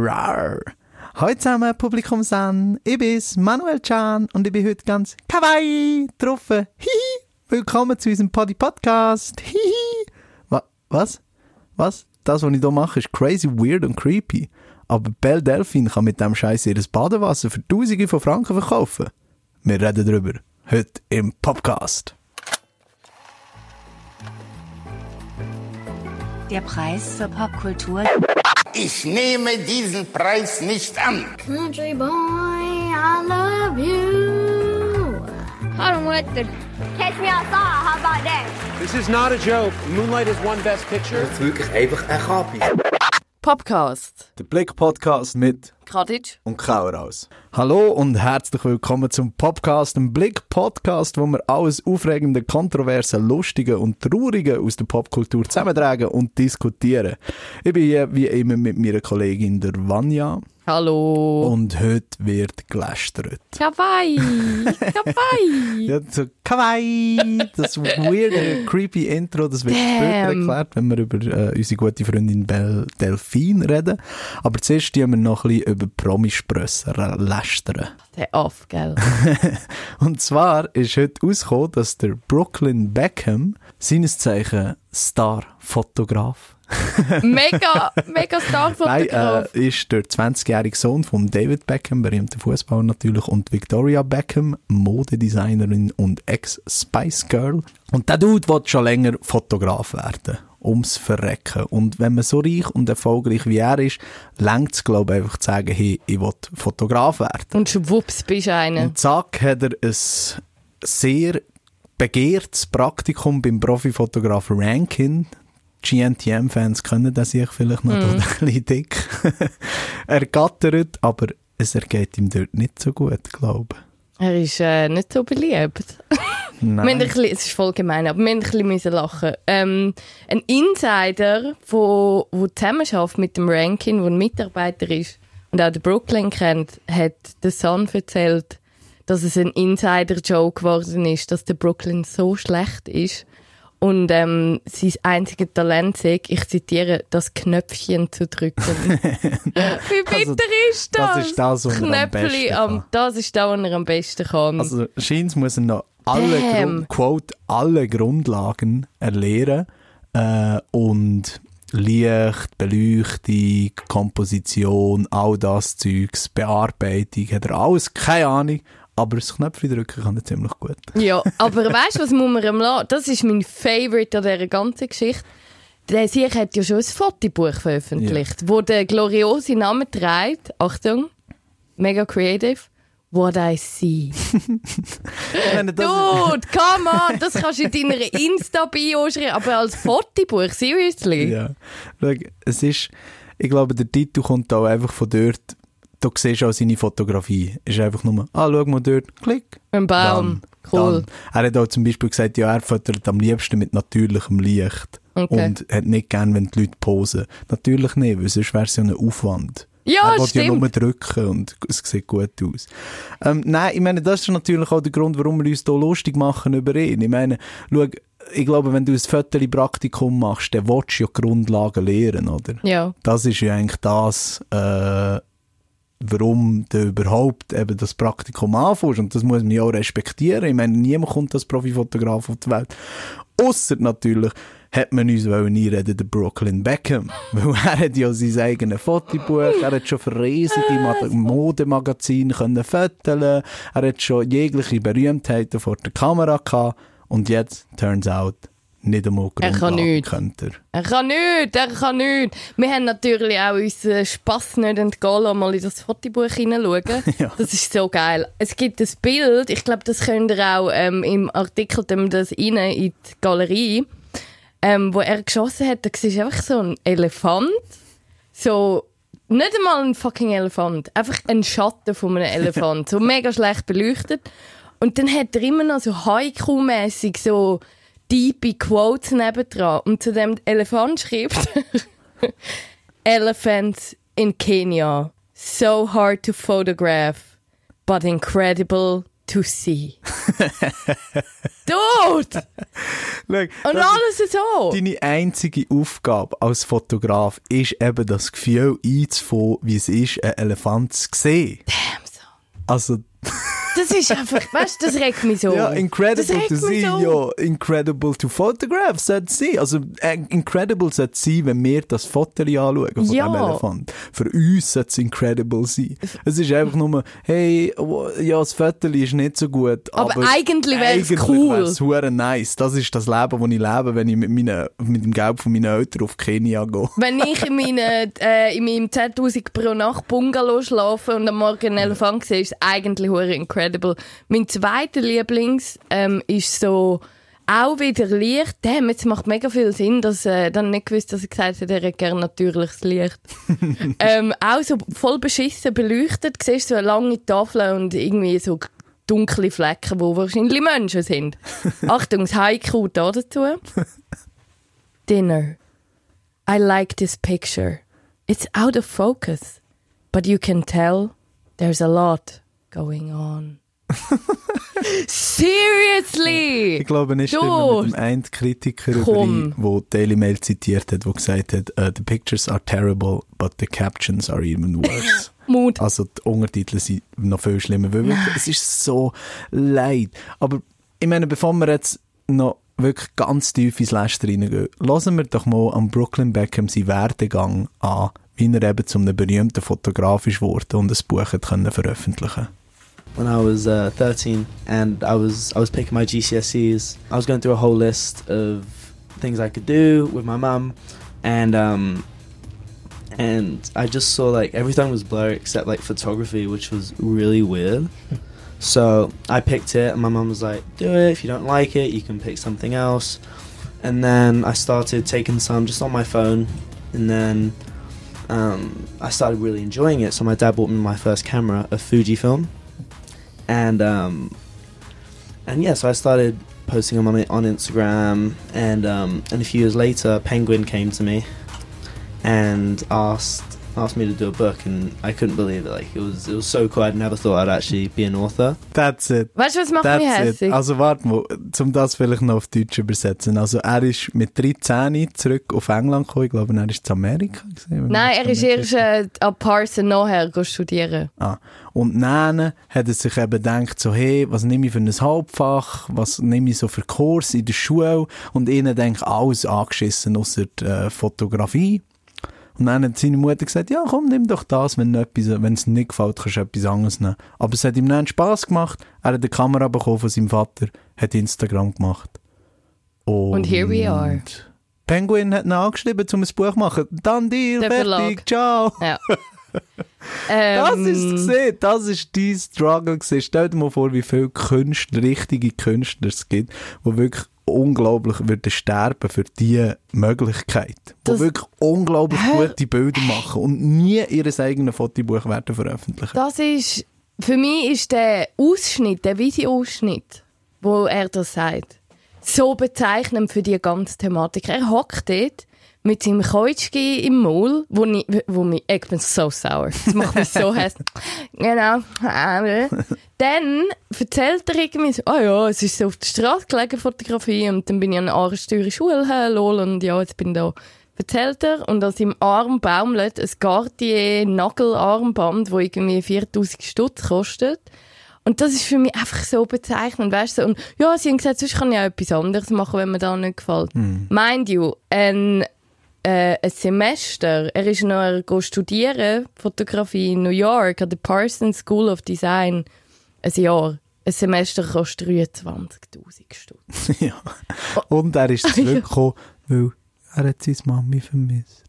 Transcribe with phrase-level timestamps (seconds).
[0.00, 0.60] Rar.
[1.16, 2.78] Hallo zusammen, Publikum San.
[2.84, 6.68] Ich bin's, Manuel Can, und ich bin heute ganz kawaii getroffen.
[6.76, 7.26] Hihi.
[7.48, 9.40] Willkommen zu unserem Poddy Podcast.
[9.40, 10.06] Hihi.
[10.50, 11.20] Wa was?
[11.76, 12.06] Was?
[12.22, 14.48] Das, was ich hier mache, ist crazy, weird und creepy.
[14.86, 19.08] Aber Belle Delphine kann mit dem Scheiß ihr Badewasser für Tausende von Franken verkaufen.
[19.64, 20.38] Wir reden darüber.
[20.70, 22.14] Heute im Podcast.
[26.52, 28.04] Der Preis für Popkultur.
[28.80, 31.26] Ich nehme diesen Preis nicht an.
[31.44, 35.20] Country boy, I love you.
[35.76, 36.46] Hallo Mutter.
[36.96, 38.46] Catch me outside, how about that?
[38.78, 39.72] This is not a joke.
[39.96, 41.22] Moonlight has won Best Picture.
[41.22, 42.60] Das ist wirklich einfach ein Kapi.
[43.42, 44.32] Podcast.
[44.38, 46.36] Der Blick Podcast mit Kraditsch.
[46.44, 47.30] und Kaueraus.
[47.50, 53.78] Hallo und herzlich willkommen zum Podcast, dem Blick Podcast, wo wir alles Aufregende, Kontroverse, Lustige
[53.78, 57.14] und Traurige aus der Popkultur zusammentragen und diskutieren.
[57.64, 61.48] Ich bin hier wie immer mit meiner Kollegin der Vanya Hallo.
[61.50, 63.40] und heute wird gelästert.
[63.56, 64.16] Kawaii.
[64.16, 65.78] Kawaii.
[65.88, 71.56] Ja, so kawaii, das weirde, creepy Intro, das wird später erklärt, wenn wir über äh,
[71.56, 73.96] unsere gute Freundin Belle Delphine reden.
[74.42, 77.88] Aber zuerst tun wir noch ein bisschen über Promisprösser lästern.
[78.16, 78.94] Der Aff, gell?
[80.00, 86.56] Und zwar ist heute rausgekommen, dass der Brooklyn Beckham, seines Zeichen Star-Fotograf,
[87.22, 89.54] Mega, mega Nein, Starfotograf.
[89.54, 95.92] äh, ist der 20-jährige Sohn von David Beckham, berühmter Fußballer natürlich, und Victoria Beckham, Modedesignerin
[95.92, 97.62] und Ex-Spice Girl.
[97.90, 100.38] Und der Dude will schon länger Fotograf werden.
[100.60, 101.64] Ums Verrecken.
[101.64, 103.98] Und wenn man so reich und erfolgreich wie er ist,
[104.38, 107.46] längt es, glaube ich, einfach zu sagen, hey, ich will Fotograf werden.
[107.54, 108.82] Und schwupps bist du einer.
[108.82, 109.94] Und zack hat er ein
[110.84, 111.40] sehr
[111.96, 115.26] begehrtes Praktikum beim Profifotograf Rankin.
[115.82, 118.02] GNTM-Fans können das sich vielleicht noch, mm.
[118.02, 118.96] ein bisschen dick.
[120.06, 123.76] ergattert, aber es ergeht ihm dort nicht so gut, glaube
[124.18, 125.98] Er ist äh, nicht so beliebt.
[126.60, 126.66] ich.
[126.66, 129.32] Wir bisschen, es ist voll gemein, aber wir haben ein bisschen müssen lachen.
[129.46, 129.94] Ähm,
[130.28, 135.18] ein Insider, wo zusammenarbeitet mit dem Rankin, der ein Mitarbeiter ist
[135.50, 138.58] und auch den Brooklyn kennt, hat der Sun erzählt,
[139.06, 143.26] dass es ein Insider-Joke geworden ist, dass der Brooklyn so schlecht ist
[143.80, 148.62] und ähm, sein einziges Talent sei, ich zitiere, das Knöpfchen zu drücken.
[148.66, 150.34] Wie bitter Also,
[150.70, 151.14] ist das?
[151.14, 152.84] das ist das, was er am Knöpfchen besten am, kann.
[152.90, 154.60] das ist das, was er am besten kann.
[154.60, 156.40] Also, scheint muss er noch alle.
[156.40, 159.66] Grund, quote, alle Grundlagen erlernen
[160.12, 161.40] äh, und
[161.70, 168.60] Licht, Beleuchtung, Komposition, all das Zeugs, Bearbeitung, hat er alles, keine Ahnung,
[168.98, 170.76] aber das Knöpfchen drücken kann er ziemlich gut.
[170.94, 172.86] Ja, aber weißt du, was muss man ihm lassen?
[172.88, 175.24] Das ist mein Favorite an dieser ganzen Geschichte.
[175.88, 180.52] Der Sieg hat ja schon ein Fotobuch veröffentlicht, wo der gloriose Name trägt.
[180.58, 181.06] Achtung,
[181.76, 182.60] mega creative.
[183.10, 184.12] What I see.
[185.32, 185.76] Dude,
[186.52, 191.32] come on, das kannst du in deiner Insta-Bio schreiben, aber als Fotobuch, seriously?
[191.32, 191.54] Ja.
[191.98, 192.12] Schau,
[192.44, 192.90] es ist,
[193.38, 195.56] ich glaube, der Titel kommt auch einfach von dort,
[196.00, 197.56] du siehst auch seine Fotografie.
[197.64, 199.60] Es ist einfach nur, ah, schau mal dort, klick.
[199.72, 201.04] Ein Baum, Dann, cool.
[201.06, 201.42] Dann.
[201.42, 205.00] Er hat auch zum Beispiel gesagt, ja, er fotografiert am liebsten mit natürlichem Licht.
[205.14, 205.46] Okay.
[205.46, 207.26] Und hat nicht gern, wenn die Leute posen.
[207.50, 209.66] Natürlich nicht, weil sonst wäre es ja ein Aufwand.
[209.84, 210.60] Ja, er will ja stimmt.
[210.60, 212.66] nur drücken und es sieht gut aus.
[213.22, 216.14] Ähm, nein, ich meine, das ist natürlich auch der Grund, warum wir uns hier lustig
[216.14, 217.00] machen über ihn.
[217.00, 217.38] Ich meine,
[217.72, 217.86] schau,
[218.34, 222.54] ich glaube, wenn du ein Viertel-Praktikum machst, dann willst du ja Grundlagen lernen, oder?
[222.62, 222.94] Ja.
[223.02, 225.18] Das ist ja eigentlich das, äh,
[226.00, 228.98] warum du überhaupt eben das Praktikum anfängst.
[228.98, 230.44] Und das muss man ja auch respektieren.
[230.44, 232.74] Ich meine, niemand kommt als Profifotograf auf die Welt.
[233.40, 234.32] Ausser natürlich,
[234.70, 237.10] hat man uns wollen einreden, der Brooklyn Beckham.
[237.32, 242.62] Weil er hat ja sein eigenes Fotobuch, er hat schon für riesige Ma- Modemagazine können
[242.64, 243.42] fotografieren,
[243.74, 246.78] er hat schon jegliche Berühmtheiten vor der Kamera gehabt.
[247.08, 248.36] Und jetzt, turns out,
[248.90, 250.12] nicht einmal Er kann nichts.
[250.12, 250.50] er.
[250.72, 252.36] Er kann nicht, er kann nicht.
[252.56, 256.82] Wir haben natürlich auch unseren Spass nicht entgehen lassen, mal in das Fotobuch hineinschauen.
[257.18, 257.32] Ja.
[257.36, 258.26] Das ist so geil.
[258.38, 262.30] Es gibt ein Bild, ich glaube, das könnt ihr auch ähm, im Artikel dem das
[262.32, 263.86] rein in die Galerie,
[264.62, 267.48] ähm, wo er geschossen hat, da siehst du einfach so ein Elefant,
[268.32, 268.84] so
[269.28, 274.20] nicht einmal ein fucking Elefant, einfach ein Schatten von einem Elefant, so mega schlecht beleuchtet.
[274.80, 277.60] Und dann hat er immer noch so Haiku-mässig so
[278.10, 279.80] deepe Quotes nebendran.
[279.84, 282.32] Und zu dem Elefant schreibt er,
[283.04, 285.12] Elephants in Kenya.
[285.34, 287.36] So hard to photograph,
[287.86, 289.98] but incredible to see.
[291.66, 292.42] Dude!
[293.30, 294.70] Schau, Und das ist- alles so.
[294.72, 300.92] Deine einzige Aufgabe als Fotograf ist eben das Gefühl einzufangen, wie es ist, einen Elefant
[300.94, 301.60] zu sehen.
[301.66, 302.20] Damn, so.
[302.66, 302.96] Also,
[303.78, 305.54] Das ist einfach, weißt du, das regt mich so.
[305.54, 306.98] ja, incredible to see, so.
[307.38, 309.58] ja, incredible to photograph, sollte es sein.
[309.58, 313.28] Also, äh, incredible sollte es sein, wenn wir das Foto anschauen von Ja.
[313.28, 313.92] dem Elefant.
[314.12, 315.96] Für uns sollte es incredible sein.
[316.24, 317.72] Es ist einfach nur, hey,
[318.20, 321.50] ja, das Foto ist nicht so gut, aber, Aber eigentlich wär's eigentlich cool.
[321.92, 322.56] wär's nice.
[322.56, 325.52] Das ist das Leben, das ich lebe, wenn ich mit, meinen, mit dem Geld von
[325.52, 326.88] meinen Eltern auf Kenia gehe.
[326.96, 331.66] Wenn ich in, meine, äh, in meinem 10.000 pro Nacht Bungalow schlafe und am Morgen
[331.66, 333.34] einen Elefant sehe, ist es eigentlich hure
[333.68, 333.96] incredible.
[334.28, 337.00] Mein zweiter Lieblings ähm, ist so
[337.46, 338.56] auch wieder Licht.
[338.62, 341.70] Damn, jetzt macht mega viel Sinn, dass äh, dann nicht gewusst, dass er gesagt hat,
[341.70, 343.18] er hätte gerne natürliches Licht.
[343.98, 348.58] ähm, auch so voll beschissen beleuchtet, siehst so eine lange Tafel und irgendwie so
[349.06, 351.38] dunkle Flecken, wo wahrscheinlich Menschen sind.
[351.88, 353.46] Achtung, das Haiku da dazu.
[355.08, 355.56] Dinner.
[356.46, 357.80] I like this picture.
[358.26, 359.60] It's out of focus,
[360.12, 361.14] but you can tell
[361.56, 363.58] there's a lot going on.
[365.06, 366.76] Seriously!
[366.76, 371.12] Ich glaube nicht, stimmen mit dem einen Kritiker überein, wo Daily Mail zitiert hat, wo
[371.12, 375.30] gesagt hat, uh, the pictures are terrible, but the captions are even worse.
[375.46, 375.80] Mut.
[375.80, 379.12] also die Untertitel sind noch viel schlimmer, weil wirklich, es ist so
[379.50, 380.10] leid.
[380.40, 380.60] Aber
[381.00, 385.46] ich meine, bevor wir jetzt noch wirklich ganz tief ins Läster reingehen, lassen wir doch
[385.46, 390.40] mal am Brooklyn Beckham seinen Werdegang an, wie er eben zu einem berühmten Fotograf ist
[390.40, 392.48] geworden und ein Buch hat können veröffentlichen
[393.18, 396.96] when I was uh, 13 and I was I was picking my GCSEs.
[397.10, 398.64] I was going through a whole list of
[399.18, 400.74] things I could do with my mum
[401.24, 402.04] and um
[403.18, 407.88] and I just saw like everything was blurry except like photography which was really weird.
[408.60, 411.10] so I picked it and my mum was like, "Do it.
[411.10, 413.18] If you don't like it, you can pick something else."
[413.82, 416.46] And then I started taking some just on my phone
[416.92, 417.52] and then
[418.28, 420.12] um, I started really enjoying it.
[420.12, 422.46] So my dad bought me my first camera, a Fujifilm,
[423.48, 424.30] and um,
[425.46, 429.60] and yeah, so I started posting them on on Instagram, and um, and a few
[429.60, 431.24] years later, Penguin came to me
[432.24, 433.44] and asked
[433.76, 435.70] asked me to do a book, and I couldn't believe it.
[435.70, 436.82] Like it was it was so cool.
[436.82, 438.56] I'd never thought I'd actually be an author.
[438.72, 439.30] That's it.
[439.36, 440.26] Weißt du, was macht mich That's it.
[440.40, 440.52] hässlich?
[440.52, 441.22] Also warte mal,
[441.60, 443.38] um das vielleicht noch auf Deutsch übersetzen.
[443.38, 446.24] Also er ist mit 13 zurück auf England gekommen.
[446.26, 447.42] Ich glaube, er ist zu Amerika.
[447.68, 451.10] Gewesen, Nein, er ist richtig- erst äh, an Parson nachher go studieren.
[451.20, 451.36] Ah.
[451.78, 455.88] Und dann hat er sich eben gedacht, so, hey, was nehme ich für ein Hauptfach,
[455.92, 460.46] was nehme ich so für Kurs in der Schule und ihnen denkt alles angeschissen außer
[460.62, 461.80] äh, Fotografie.
[462.58, 465.90] Und dann hat seine Mutter gesagt, ja komm, nimm doch das, wenn es dir nicht
[465.90, 467.14] gefällt, kannst du etwas anderes nehmen.
[467.38, 470.66] Aber es hat ihm dann Spass gemacht, er hat eine Kamera bekommen von seinem Vater,
[470.96, 472.10] hat Instagram gemacht.
[473.04, 474.20] Und, Und here we are.
[474.88, 476.86] Penguin hat ihn angeschrieben, um ein Buch zu machen.
[476.90, 478.28] Dann Deal, Der fertig, Verlag.
[478.28, 478.72] ciao.
[478.80, 478.98] Ja.
[480.28, 482.98] Das ähm, ist es gesehen, das ist dein Struggle.
[483.20, 486.52] Stell dir mal vor, wie viele Künstler, richtige Künstler es gibt,
[486.84, 490.76] die wirklich unglaublich würden sterben für diese Möglichkeit.
[490.88, 492.46] Die Das- wirklich unglaublich Hä?
[492.48, 496.12] gute Bilder machen und nie ihr eigenes Fotobuch werden veröffentlichen.
[496.14, 496.84] Das ist,
[497.20, 500.24] für mich ist der Ausschnitt, der Videoausschnitt,
[500.60, 501.80] wo er das sagt,
[502.20, 504.48] so bezeichnend für die ganze Thematik.
[504.48, 505.46] Er hockt dort
[505.82, 509.70] mit seinem Keutschki im Maul, wo, ich, wo mich, ich bin so sauer.
[509.70, 510.86] Das macht mich so hässlich.
[511.38, 511.78] Genau.
[513.18, 513.64] dann
[513.98, 517.68] erzählt er irgendwie so, ah ja, es ist so auf der Straße gelegen, Fotografie, und
[517.68, 520.52] dann bin ich an eine Aarsteure Schule, lol, und ja, jetzt bin ich da.
[520.96, 527.60] Erzählt er, und an seinem Arm baumelt ein Cartier-Nagelarmband, das irgendwie 4000 Stutz kostet.
[528.24, 530.44] Und das ist für mich einfach so bezeichnend, weißt du?
[530.44, 533.16] Und ja, sie haben gesagt, sonst kann ich auch etwas anderes machen, wenn mir da
[533.16, 533.70] nicht gefällt.
[533.74, 535.44] Mind you, ein,
[536.08, 541.58] äh, ein Semester, er ist noch go studieren, Fotografie in New York, an der Parsons
[541.58, 542.64] School of Design,
[543.22, 543.78] ein Jahr.
[544.06, 545.74] Ein Semester kostet 23'000
[546.32, 547.00] Stutz.
[547.00, 547.12] ja.
[547.88, 549.12] Und er ist zurückgekommen,
[549.48, 549.72] weil
[550.14, 551.64] er hat seine Mami vermisst.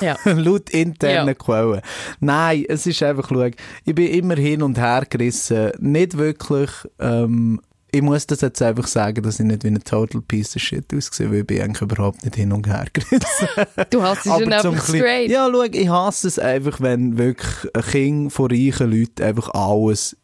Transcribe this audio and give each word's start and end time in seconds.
Ja. 0.00 0.16
Laut 0.24 0.70
internen 0.70 1.28
Ja. 1.28 1.34
Quellen. 1.34 1.80
Nein, 2.18 2.64
es 2.68 2.86
ist 2.86 3.00
einfach, 3.02 3.28
schau, 3.28 3.44
ich 3.84 3.94
bin 3.94 4.08
immer 4.08 4.34
hin 4.34 4.62
und 4.62 4.76
her 4.76 5.06
gerissen. 5.08 5.70
Nicht 5.78 6.16
wirklich, 6.18 6.70
ähm, 6.98 7.60
ich 7.94 8.02
muss 8.02 8.26
das 8.26 8.40
jetzt 8.40 8.60
einfach 8.60 8.86
sagen, 8.88 9.22
dass 9.22 9.38
ich 9.38 9.46
nicht 9.46 9.62
wie 9.62 9.68
ein 9.68 9.78
total 9.84 10.20
piece 10.22 10.56
of 10.56 10.62
shit 10.62 10.84
aussehe, 10.92 11.30
weil 11.30 11.38
ich 11.40 11.46
bin 11.46 11.60
eigentlich 11.62 11.82
überhaupt 11.82 12.24
nicht 12.24 12.34
hin 12.36 12.52
und 12.52 12.66
her 12.66 12.86
gerissen. 12.92 13.20
Du 13.90 14.02
hast 14.02 14.26
es 14.26 14.32
schon 14.32 14.52
einfach 14.52 14.84
straight. 14.84 15.30
Ja, 15.30 15.48
schau, 15.52 15.62
ich 15.62 15.88
hasse 15.88 16.26
es 16.28 16.38
einfach, 16.38 16.80
wenn 16.80 17.16
wirklich 17.16 17.72
ein 17.74 17.82
Kind 17.82 18.32
von 18.32 18.50
reichen 18.50 18.90
Leuten 18.90 19.22
einfach 19.22 19.48
alles 19.50 20.16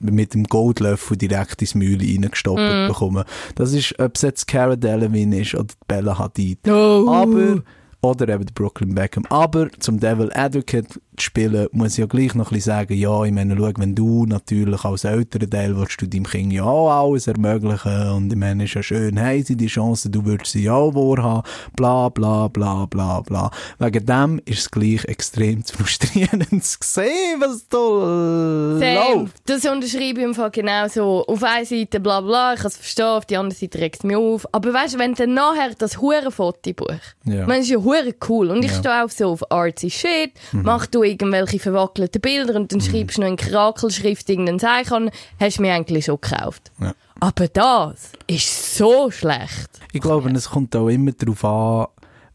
mit 0.00 0.34
dem 0.34 0.44
Goldlöffel 0.44 1.16
direkt 1.16 1.62
ins 1.62 1.74
Mühle 1.74 2.04
reingestoppt 2.06 2.58
Mhm. 2.60 2.88
bekommen. 2.88 3.24
Das 3.54 3.72
ist, 3.72 3.98
ob 3.98 4.16
es 4.16 4.22
jetzt 4.22 4.46
Cara 4.46 4.76
Delevingne 4.76 5.40
ist 5.40 5.54
oder 5.54 5.64
die 5.64 5.74
Bella 5.86 6.18
Hadid. 6.18 6.58
Oh. 6.68 7.06
Aber, 7.08 7.62
oder 8.02 8.28
eben 8.34 8.44
der 8.44 8.52
Brooklyn 8.54 8.94
Beckham. 8.94 9.24
Aber 9.30 9.68
zum 9.80 9.98
Devil 9.98 10.30
Advocate 10.34 11.00
spielen, 11.22 11.68
muss 11.72 11.92
ich 11.92 11.98
ja 11.98 12.06
gleich 12.06 12.34
noch 12.34 12.50
ein 12.50 12.54
bisschen 12.54 12.72
sagen, 12.72 12.94
ja, 12.94 13.24
ich 13.24 13.32
meine, 13.32 13.56
schau, 13.56 13.70
wenn 13.76 13.94
du 13.94 14.26
natürlich 14.26 14.84
als 14.84 15.04
älterer 15.04 15.48
Teil 15.48 15.76
willst 15.76 16.00
du 16.00 16.06
deinem 16.06 16.24
Kind 16.24 16.52
ja 16.52 16.64
auch 16.64 16.90
alles 16.90 17.26
ermöglichen 17.26 18.10
und 18.10 18.32
ich 18.32 18.38
meine, 18.38 18.64
es 18.64 18.70
ist 18.70 18.74
ja 18.74 18.82
schön, 18.82 19.16
hey, 19.16 19.42
sie 19.42 19.56
die 19.56 19.66
Chance, 19.66 20.10
du 20.10 20.24
würdest 20.24 20.52
sie 20.52 20.64
ja 20.64 20.74
auch 20.74 20.94
wahrhaben, 20.94 21.42
bla, 21.76 22.08
bla, 22.08 22.48
bla, 22.48 22.86
bla, 22.86 23.20
bla. 23.20 23.50
Wegen 23.78 24.06
dem 24.06 24.40
ist 24.44 24.58
es 24.60 24.70
gleich 24.70 25.04
extrem 25.04 25.62
frustrierend 25.72 26.64
zu 26.64 26.78
sehen, 26.82 27.40
was 27.40 27.66
da 27.68 27.78
Same. 28.78 28.94
läuft. 29.20 29.34
Das 29.46 29.64
unterschreibe 29.64 30.20
ich 30.20 30.26
im 30.26 30.34
Fall 30.34 30.50
genau 30.50 30.88
so. 30.88 31.24
Auf 31.26 31.42
einer 31.42 31.64
Seite 31.64 32.00
bla 32.00 32.20
bla, 32.20 32.54
ich 32.54 32.60
kann 32.60 32.68
es 32.68 32.76
verstehen, 32.76 33.04
auf 33.06 33.26
der 33.26 33.40
anderen 33.40 33.58
Seite 33.58 33.78
regt 33.78 33.96
es 33.96 34.02
mich 34.04 34.16
auf. 34.16 34.46
Aber 34.52 34.72
weißt 34.72 34.94
du, 34.94 34.98
wenn 34.98 35.14
dann 35.14 35.34
nachher 35.34 35.70
das 35.78 36.00
hure 36.00 36.30
Fotobuch, 36.30 36.88
Ja. 37.24 37.46
es 37.48 37.58
ist 37.64 37.70
ja 37.70 37.78
hure 37.78 38.14
cool 38.28 38.50
und 38.50 38.64
ich 38.64 38.70
Ja. 38.70 38.76
Mhm. 38.76 38.80
stehe 38.80 39.04
auch 39.04 39.10
so 39.10 39.26
auf 39.32 39.50
artsy 39.52 39.90
shit, 39.90 40.32
mach 40.52 40.86
du 40.86 41.02
irgendwelche 41.08 41.58
verwackelten 41.58 42.20
Bilder 42.20 42.54
und 42.56 42.72
dann 42.72 42.80
schreibst 42.80 43.16
du 43.16 43.22
noch 43.22 43.28
in 43.28 43.36
Krakelschrift 43.36 44.28
irgendeinen 44.28 44.58
Zeichen, 44.58 45.10
hast 45.40 45.58
du 45.58 45.62
mir 45.62 45.74
eigentlich 45.74 46.04
schon 46.06 46.20
gekauft. 46.20 46.70
Ja. 46.80 46.94
Aber 47.20 47.48
das 47.48 48.12
ist 48.26 48.76
so 48.76 49.10
schlecht. 49.10 49.68
Ich 49.92 50.00
glaube, 50.00 50.30
es 50.30 50.50
kommt 50.50 50.76
auch 50.76 50.88
immer 50.88 51.12
darauf 51.12 51.44
an, 51.44 51.86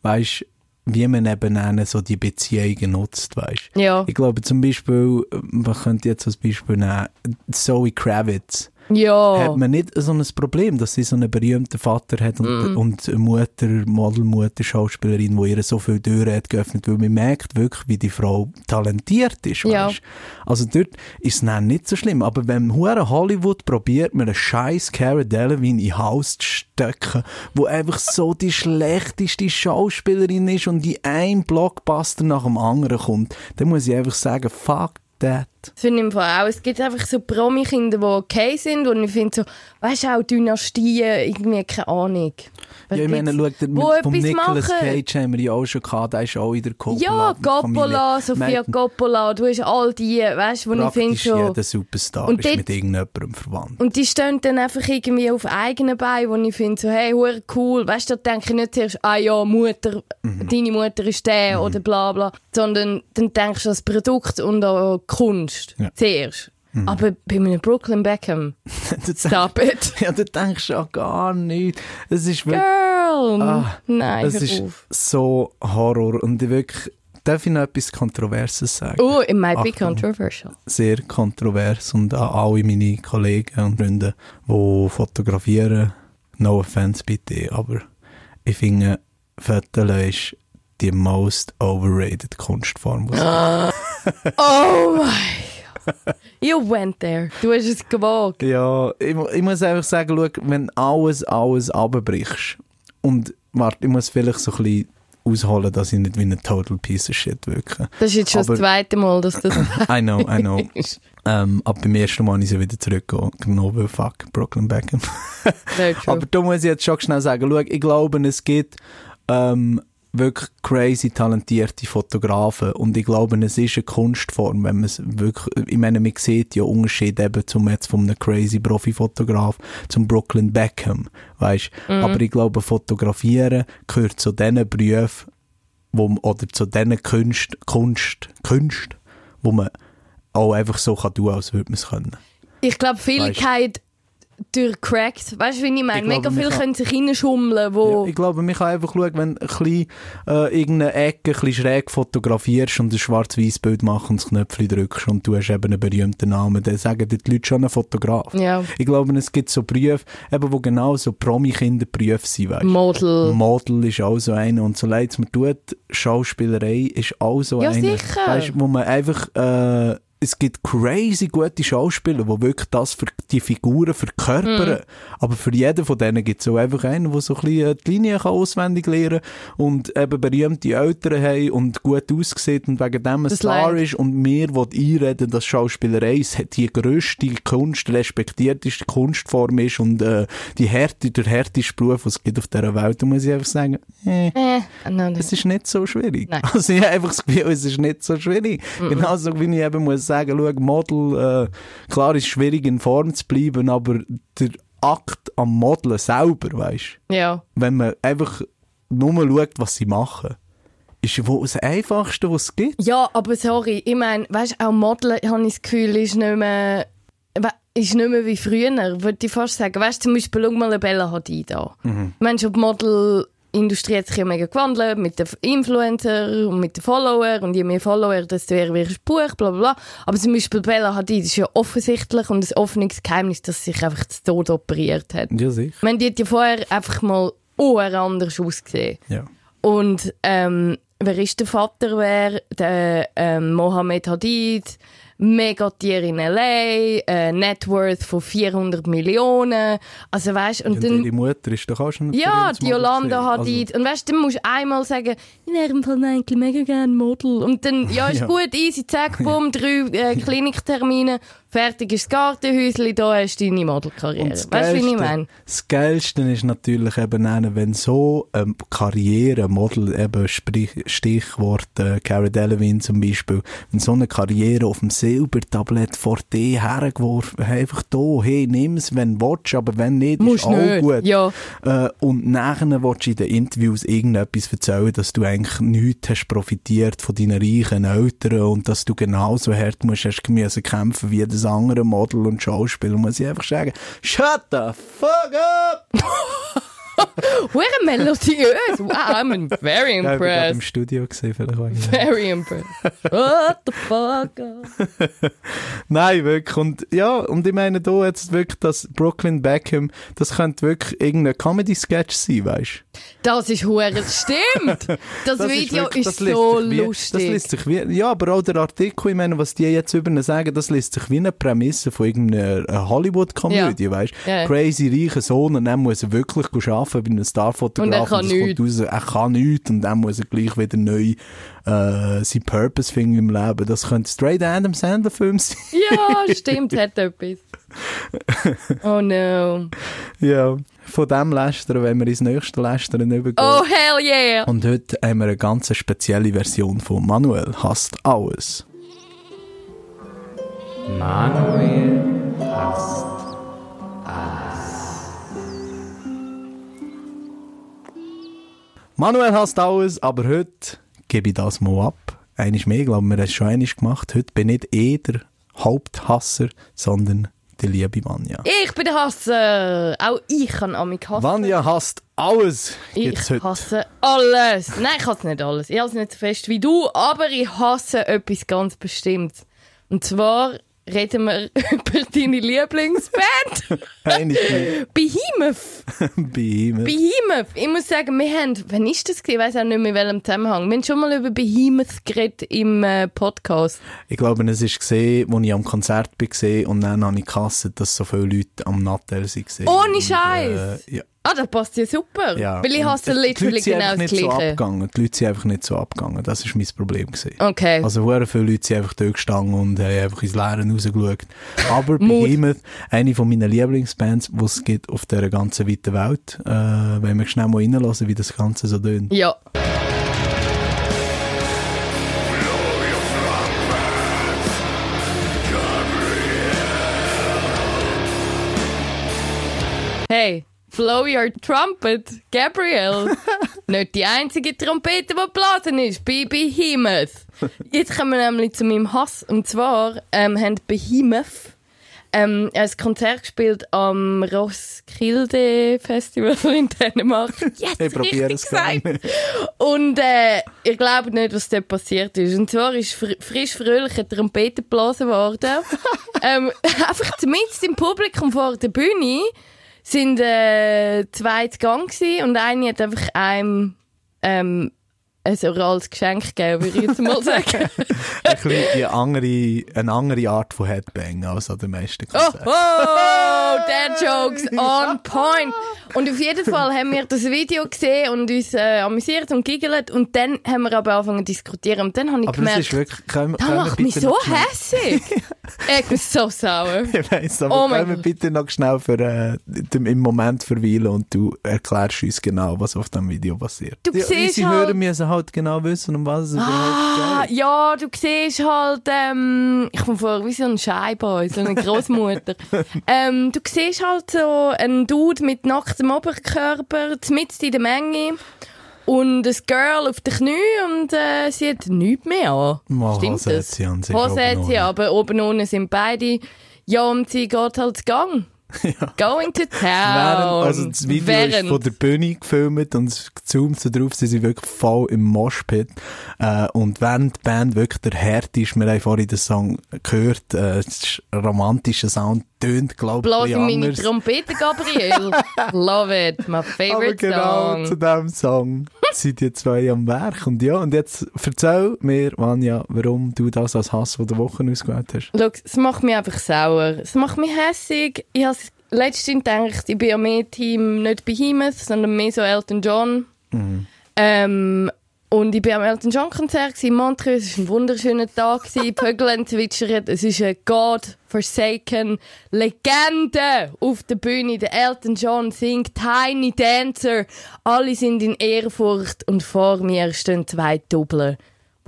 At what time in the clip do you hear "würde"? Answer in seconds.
141.54-141.72, 219.02-219.18, 466.64-466.78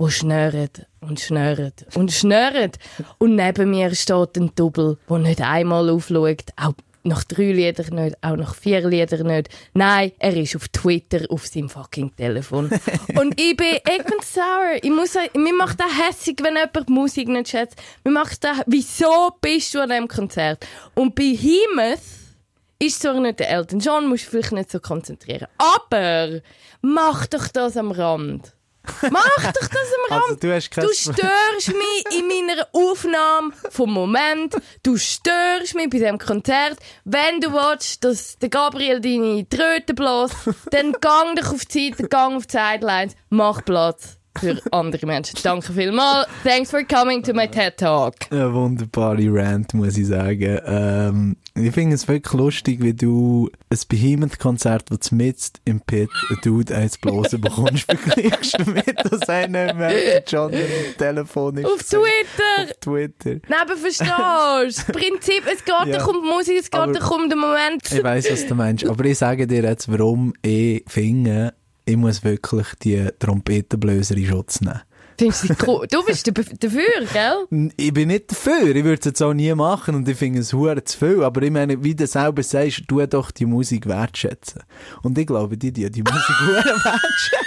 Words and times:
die 0.00 0.10
schnurren 0.10 0.70
und 1.00 1.20
schnurren 1.20 1.72
und 1.94 2.10
schnurren. 2.10 2.72
Und 3.18 3.36
neben 3.36 3.70
mir 3.70 3.94
steht 3.94 4.36
ein 4.36 4.50
Double, 4.56 4.98
der 5.08 5.18
nicht 5.18 5.40
einmal 5.40 5.88
aufschaut, 5.88 6.46
auch 6.56 6.72
nach 7.06 7.24
drei 7.24 7.52
Liedern 7.52 7.94
nicht, 7.94 8.16
auch 8.22 8.36
nach 8.36 8.54
vier 8.54 8.86
Liedern 8.86 9.26
nicht. 9.26 9.48
Nein, 9.74 10.12
er 10.18 10.36
ist 10.36 10.56
auf 10.56 10.68
Twitter 10.68 11.26
auf 11.30 11.46
seinem 11.46 11.68
fucking 11.68 12.14
Telefon. 12.16 12.70
und 13.18 13.40
ich 13.40 13.56
bin, 13.56 13.78
bin 13.84 14.20
sauer. 14.22 14.76
Ich 14.82 14.90
muss 14.90 15.14
mir 15.34 15.54
macht 15.54 15.80
das 15.80 15.90
hässig, 16.08 16.40
wenn 16.42 16.56
jemand 16.56 16.88
die 16.88 16.92
Musik 16.92 17.28
nicht 17.28 17.48
schätzt. 17.48 17.76
Mir 18.04 18.12
macht 18.12 18.42
das, 18.42 18.58
wieso 18.66 19.30
bist 19.40 19.74
du 19.74 19.80
an 19.80 19.90
diesem 19.90 20.08
Konzert? 20.08 20.66
Und 20.94 21.14
bei 21.14 21.36
Behemoth 21.36 22.00
ist 22.78 23.00
zwar 23.00 23.20
nicht 23.20 23.40
der 23.40 23.50
Elton 23.50 23.80
John, 23.80 24.08
musst 24.08 24.26
du 24.26 24.30
vielleicht 24.30 24.52
nicht 24.52 24.70
so 24.70 24.80
konzentrieren. 24.80 25.48
Aber 25.58 26.40
mach 26.82 27.26
doch 27.26 27.48
das 27.48 27.76
am 27.76 27.90
Rand. 27.90 28.55
Mach 29.10 29.52
doch 29.52 29.68
das 29.68 29.88
am 30.08 30.18
Rand. 30.18 30.44
Also, 30.44 30.80
du 30.80 30.94
störst 30.94 31.68
mich 31.68 32.18
in 32.18 32.28
meiner 32.28 32.66
Aufnahme 32.72 33.52
vom 33.70 33.92
Moment. 33.92 34.56
Du 34.82 34.96
störst 34.96 35.74
mich 35.74 35.90
bei 35.90 35.98
diesem 35.98 36.18
Konzert. 36.18 36.78
Wenn 37.04 37.40
du 37.40 37.52
willst, 37.52 38.04
dass 38.04 38.38
der 38.38 38.48
Gabriel 38.48 39.00
deine 39.00 39.48
Tröte 39.48 39.94
bläst, 39.94 40.34
dann 40.70 40.92
gang 41.00 41.36
doch 41.36 41.52
auf 41.52 41.64
die 41.64 41.90
Seite, 41.90 42.08
gang 42.08 42.36
auf 42.36 42.46
die 42.46 42.56
Sidelines, 42.56 43.14
mach 43.30 43.64
Platz 43.64 44.18
für 44.38 44.60
andere 44.70 45.06
Menschen. 45.06 45.38
Danke 45.42 45.72
vielmals. 45.72 46.26
Thanks 46.44 46.70
for 46.70 46.82
coming 46.84 47.22
to 47.22 47.32
my 47.32 47.48
TED 47.48 47.76
Talk. 47.78 48.14
Eine 48.30 48.52
wunderbare 48.52 49.26
Rant, 49.28 49.74
muss 49.74 49.96
ich 49.96 50.06
sagen. 50.06 50.60
Ähm, 50.66 51.36
ich 51.56 51.72
finde 51.72 51.94
es 51.94 52.06
wirklich 52.06 52.32
lustig, 52.34 52.82
wie 52.82 52.92
du 52.94 53.50
ein 53.70 53.78
Behemoth-Konzert, 53.88 54.84
das 54.90 55.10
mitten 55.10 55.52
im 55.64 55.80
Pit 55.80 56.10
ein 56.30 56.36
Dude 56.42 56.74
eins 56.76 56.98
bloßen 56.98 57.40
bekommst, 57.40 57.84
vergleichst 57.90 58.58
damit, 58.58 58.94
dass 59.10 59.28
einer 59.28 59.74
mit 59.74 60.30
John 60.30 60.52
am 60.54 60.60
Telefon 60.98 61.56
ist. 61.58 61.64
Auf 61.66 61.82
Twitter. 61.82 62.64
Auf 62.64 62.72
Twitter. 62.80 63.30
Nein, 63.48 63.58
aber 63.62 63.76
verstehst 63.76 64.10
du? 64.10 64.64
Das 64.66 64.84
Prinzip, 64.86 65.42
es 65.52 65.64
geht 65.64 65.74
Ja. 65.94 66.06
die 66.06 66.26
Musik, 66.28 66.58
es 66.60 66.70
geht 66.70 66.80
Aber- 66.80 66.92
doch 66.92 67.10
um 67.10 67.28
den 67.30 67.38
Moment. 67.38 67.82
Ich 67.90 68.02
weiss, 68.04 68.30
was 68.30 68.46
du 68.46 68.54
meinst, 68.54 68.84
aber 68.86 69.04
ich 69.04 69.18
sage 69.18 69.46
dir 69.46 69.62
jetzt, 69.62 69.90
warum 69.90 70.34
ich 70.42 70.84
finde, 70.86 71.54
ich 71.84 71.96
muss 71.96 72.24
wirklich 72.24 72.66
die 72.82 73.08
Trompetenblöser 73.18 74.16
in 74.16 74.26
Schutz 74.26 74.60
nehmen. 74.60 74.80
Findest 75.18 75.48
du, 75.62 75.84
du 75.90 76.04
bist 76.04 76.26
dafür, 76.26 77.06
gell? 77.12 77.70
Ich 77.76 77.92
bin 77.92 78.08
nicht 78.08 78.30
dafür, 78.30 78.74
ich 78.74 78.84
würde 78.84 78.98
es 79.00 79.04
jetzt 79.04 79.22
auch 79.22 79.32
nie 79.32 79.54
machen 79.54 79.94
und 79.94 80.08
ich 80.08 80.16
finde 80.16 80.40
es 80.40 80.52
hure 80.52 80.82
zu 80.84 80.98
viel, 80.98 81.22
aber 81.22 81.42
ich 81.42 81.50
meine, 81.50 81.82
wie 81.82 81.94
du 81.94 82.06
selber 82.06 82.42
sagst, 82.42 82.82
tu 82.88 83.04
doch 83.06 83.30
die 83.30 83.46
Musik 83.46 83.86
wertschätzen. 83.86 84.62
Und 85.02 85.16
ich 85.18 85.26
glaube, 85.26 85.56
die, 85.56 85.72
die 85.72 85.90
die 85.90 86.02
Musik 86.02 86.40
hure 86.40 86.64
wertschätzen. 86.64 87.46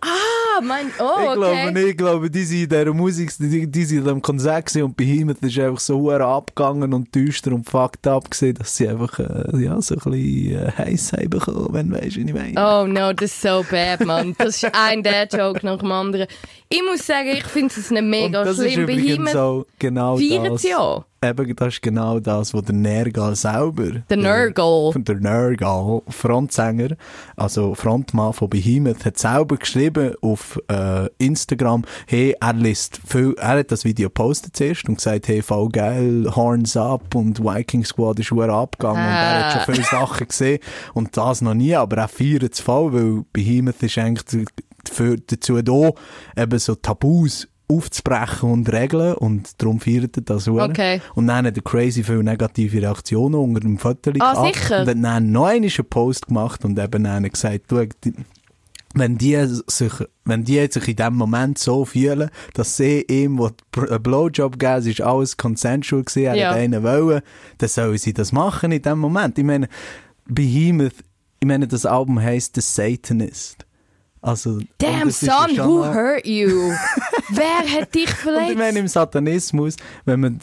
Ah, 0.00 0.60
mein, 0.62 0.90
oh, 0.98 1.18
Ich 1.18 1.32
glaube 1.34 1.46
okay. 1.46 1.72
nicht, 1.72 1.88
ich 1.88 1.96
glaube, 1.96 2.30
die 2.30 2.44
sind 2.44 2.62
in 2.62 2.68
dieser 2.68 2.94
Musik, 2.94 3.32
die, 3.38 3.66
die 3.70 3.84
sind 3.84 4.08
am 4.08 4.22
Konzert 4.22 4.66
gewesen 4.66 4.84
und 4.84 4.96
Behemoth 4.96 5.42
ist 5.42 5.58
einfach 5.58 5.80
so 5.80 5.98
hure 6.00 6.24
abgegangen 6.24 6.92
und 6.92 7.14
düster 7.14 7.52
und 7.52 7.68
fucked 7.68 8.06
up 8.06 8.30
gewesen, 8.30 8.54
dass 8.54 8.76
sie 8.76 8.88
einfach, 8.88 9.18
äh, 9.18 9.64
ja, 9.64 9.80
so 9.80 9.94
ein 9.94 10.12
bisschen 10.12 10.66
äh, 10.66 10.72
heiß 10.76 11.12
haben 11.12 11.30
bekommen, 11.30 11.68
wenn 11.72 11.90
du 11.90 12.00
weißt, 12.00 12.16
wie 12.16 12.22
ich 12.22 12.34
meine. 12.34 12.54
Oh 12.56 12.86
no, 12.86 13.12
das 13.12 13.32
ist 13.32 13.42
so 13.42 13.64
bad, 13.70 14.04
man. 14.04 14.34
Das 14.38 14.62
ist 14.62 14.74
ein 14.74 15.02
Dad-Joke 15.02 15.64
nach 15.64 15.78
dem 15.78 15.92
anderen. 15.92 16.17
Ich 16.68 16.82
muss 16.82 17.06
sagen, 17.06 17.28
ich 17.28 17.44
finde 17.44 17.74
es 17.76 17.90
nicht 17.90 18.02
mega 18.04 18.44
das 18.44 18.58
ist 18.58 18.72
schlimm. 18.72 18.84
übrigens 18.84 19.06
Behemoth 19.06 19.32
so 19.32 19.66
genau 19.78 20.18
das. 20.18 20.62
ja. 20.62 21.04
Eben, 21.20 21.56
das 21.56 21.68
ist 21.74 21.82
genau 21.82 22.20
das, 22.20 22.54
was 22.54 22.62
der 22.62 22.76
Nergal 22.76 23.34
selber... 23.34 23.90
Der 24.08 24.16
Nergal. 24.16 24.92
Der 24.94 25.16
Nergal, 25.16 26.00
Frontsänger, 26.08 26.90
also 27.36 27.74
Frontmann 27.74 28.32
von 28.32 28.48
Behemoth, 28.48 29.04
hat 29.04 29.18
selber 29.18 29.56
geschrieben 29.56 30.14
auf 30.22 30.60
äh, 30.70 31.08
Instagram, 31.18 31.84
hey, 32.06 32.36
er 32.40 32.52
liest 32.52 33.00
viel, 33.04 33.34
er 33.36 33.58
hat 33.58 33.72
das 33.72 33.84
Video 33.84 34.08
gepostet 34.10 34.54
zuerst 34.56 34.88
und 34.88 34.98
gesagt, 34.98 35.26
hey, 35.26 35.42
voll 35.42 35.70
geil, 35.70 36.24
Horns 36.36 36.76
up 36.76 37.12
und 37.16 37.40
Viking 37.42 37.84
Squad 37.84 38.20
ist 38.20 38.30
hure 38.30 38.52
abgegangen 38.52 39.02
und 39.02 39.08
er 39.08 39.38
hat 39.38 39.44
Ah. 39.56 39.64
schon 39.64 39.74
viele 39.74 39.86
Sachen 39.86 40.28
gesehen 40.28 40.60
und 40.94 41.16
das 41.16 41.40
noch 41.40 41.54
nie, 41.54 41.74
aber 41.74 41.96
er 41.96 42.08
feiert 42.08 42.52
es 42.52 42.60
voll, 42.60 42.92
weil 42.92 43.24
Behemoth 43.32 43.82
ist 43.82 43.98
eigentlich 43.98 44.46
dafür, 44.84 45.16
dazu 45.26 45.60
da, 45.62 45.90
eben 46.42 46.58
so 46.58 46.74
Tabus 46.74 47.48
aufzubrechen 47.70 48.50
und 48.50 48.72
regeln 48.72 49.12
und 49.14 49.60
darum 49.60 49.78
feiert 49.78 50.16
er 50.16 50.22
das 50.22 50.46
hure. 50.46 50.64
Okay. 50.64 51.02
Und 51.14 51.26
dann 51.26 51.46
hat 51.46 51.54
er 51.56 51.62
crazy 51.62 52.02
viele 52.02 52.24
negative 52.24 52.80
Reaktionen 52.80 53.34
unter 53.34 53.60
dem 53.60 53.76
Foto 53.78 54.10
Ah, 54.20 54.32
gehabt. 54.32 54.54
sicher? 54.56 54.80
Und 54.80 54.88
hat 54.88 54.96
dann 55.04 55.32
noch 55.32 55.46
einen 55.46 55.70
Post 55.90 56.28
gemacht 56.28 56.64
und 56.64 56.78
eben 56.78 57.04
dann 57.04 57.24
gesagt, 57.28 57.66
schau, 57.68 57.84
wenn 58.94 59.18
die 59.18 59.36
sich, 59.66 59.92
wenn 60.24 60.44
die 60.44 60.66
sich 60.70 60.88
in 60.88 60.96
dem 60.96 61.14
Moment 61.14 61.58
so 61.58 61.84
fühlen, 61.84 62.30
dass 62.54 62.78
sie 62.78 63.02
ihm 63.02 63.36
wo 63.38 63.50
einen 63.76 64.02
Blowjob 64.02 64.58
geben, 64.58 64.72
es 64.78 64.86
ist 64.86 65.02
alles 65.02 65.36
consensual 65.36 66.04
gewesen, 66.04 66.24
er 66.24 66.34
Ja. 66.36 66.48
hat 66.50 66.56
einen 66.56 66.82
wollen, 66.82 67.20
dann 67.58 67.68
sollen 67.68 67.98
sie 67.98 68.14
das 68.14 68.32
machen 68.32 68.72
in 68.72 68.80
dem 68.80 68.98
Moment. 68.98 69.36
Ich 69.38 69.44
meine, 69.44 69.68
Behemoth, 70.24 70.94
ich 71.40 71.46
meine, 71.46 71.68
das 71.68 71.84
Album 71.84 72.18
heisst 72.18 72.54
The 72.54 72.62
Satanist. 72.62 73.66
Also, 74.28 74.58
Damn, 74.76 75.10
son, 75.10 75.56
who 75.56 75.84
hurt 75.86 76.26
you? 76.26 76.70
Wer 77.30 77.80
hat 77.80 77.94
dich 77.94 78.04
und 78.04 78.10
ich 78.10 78.14
verletzt? 78.14 78.58
meine, 78.58 78.78
im 78.80 78.88
Satanismus, 78.88 79.76
wenn 80.04 80.20
man 80.20 80.38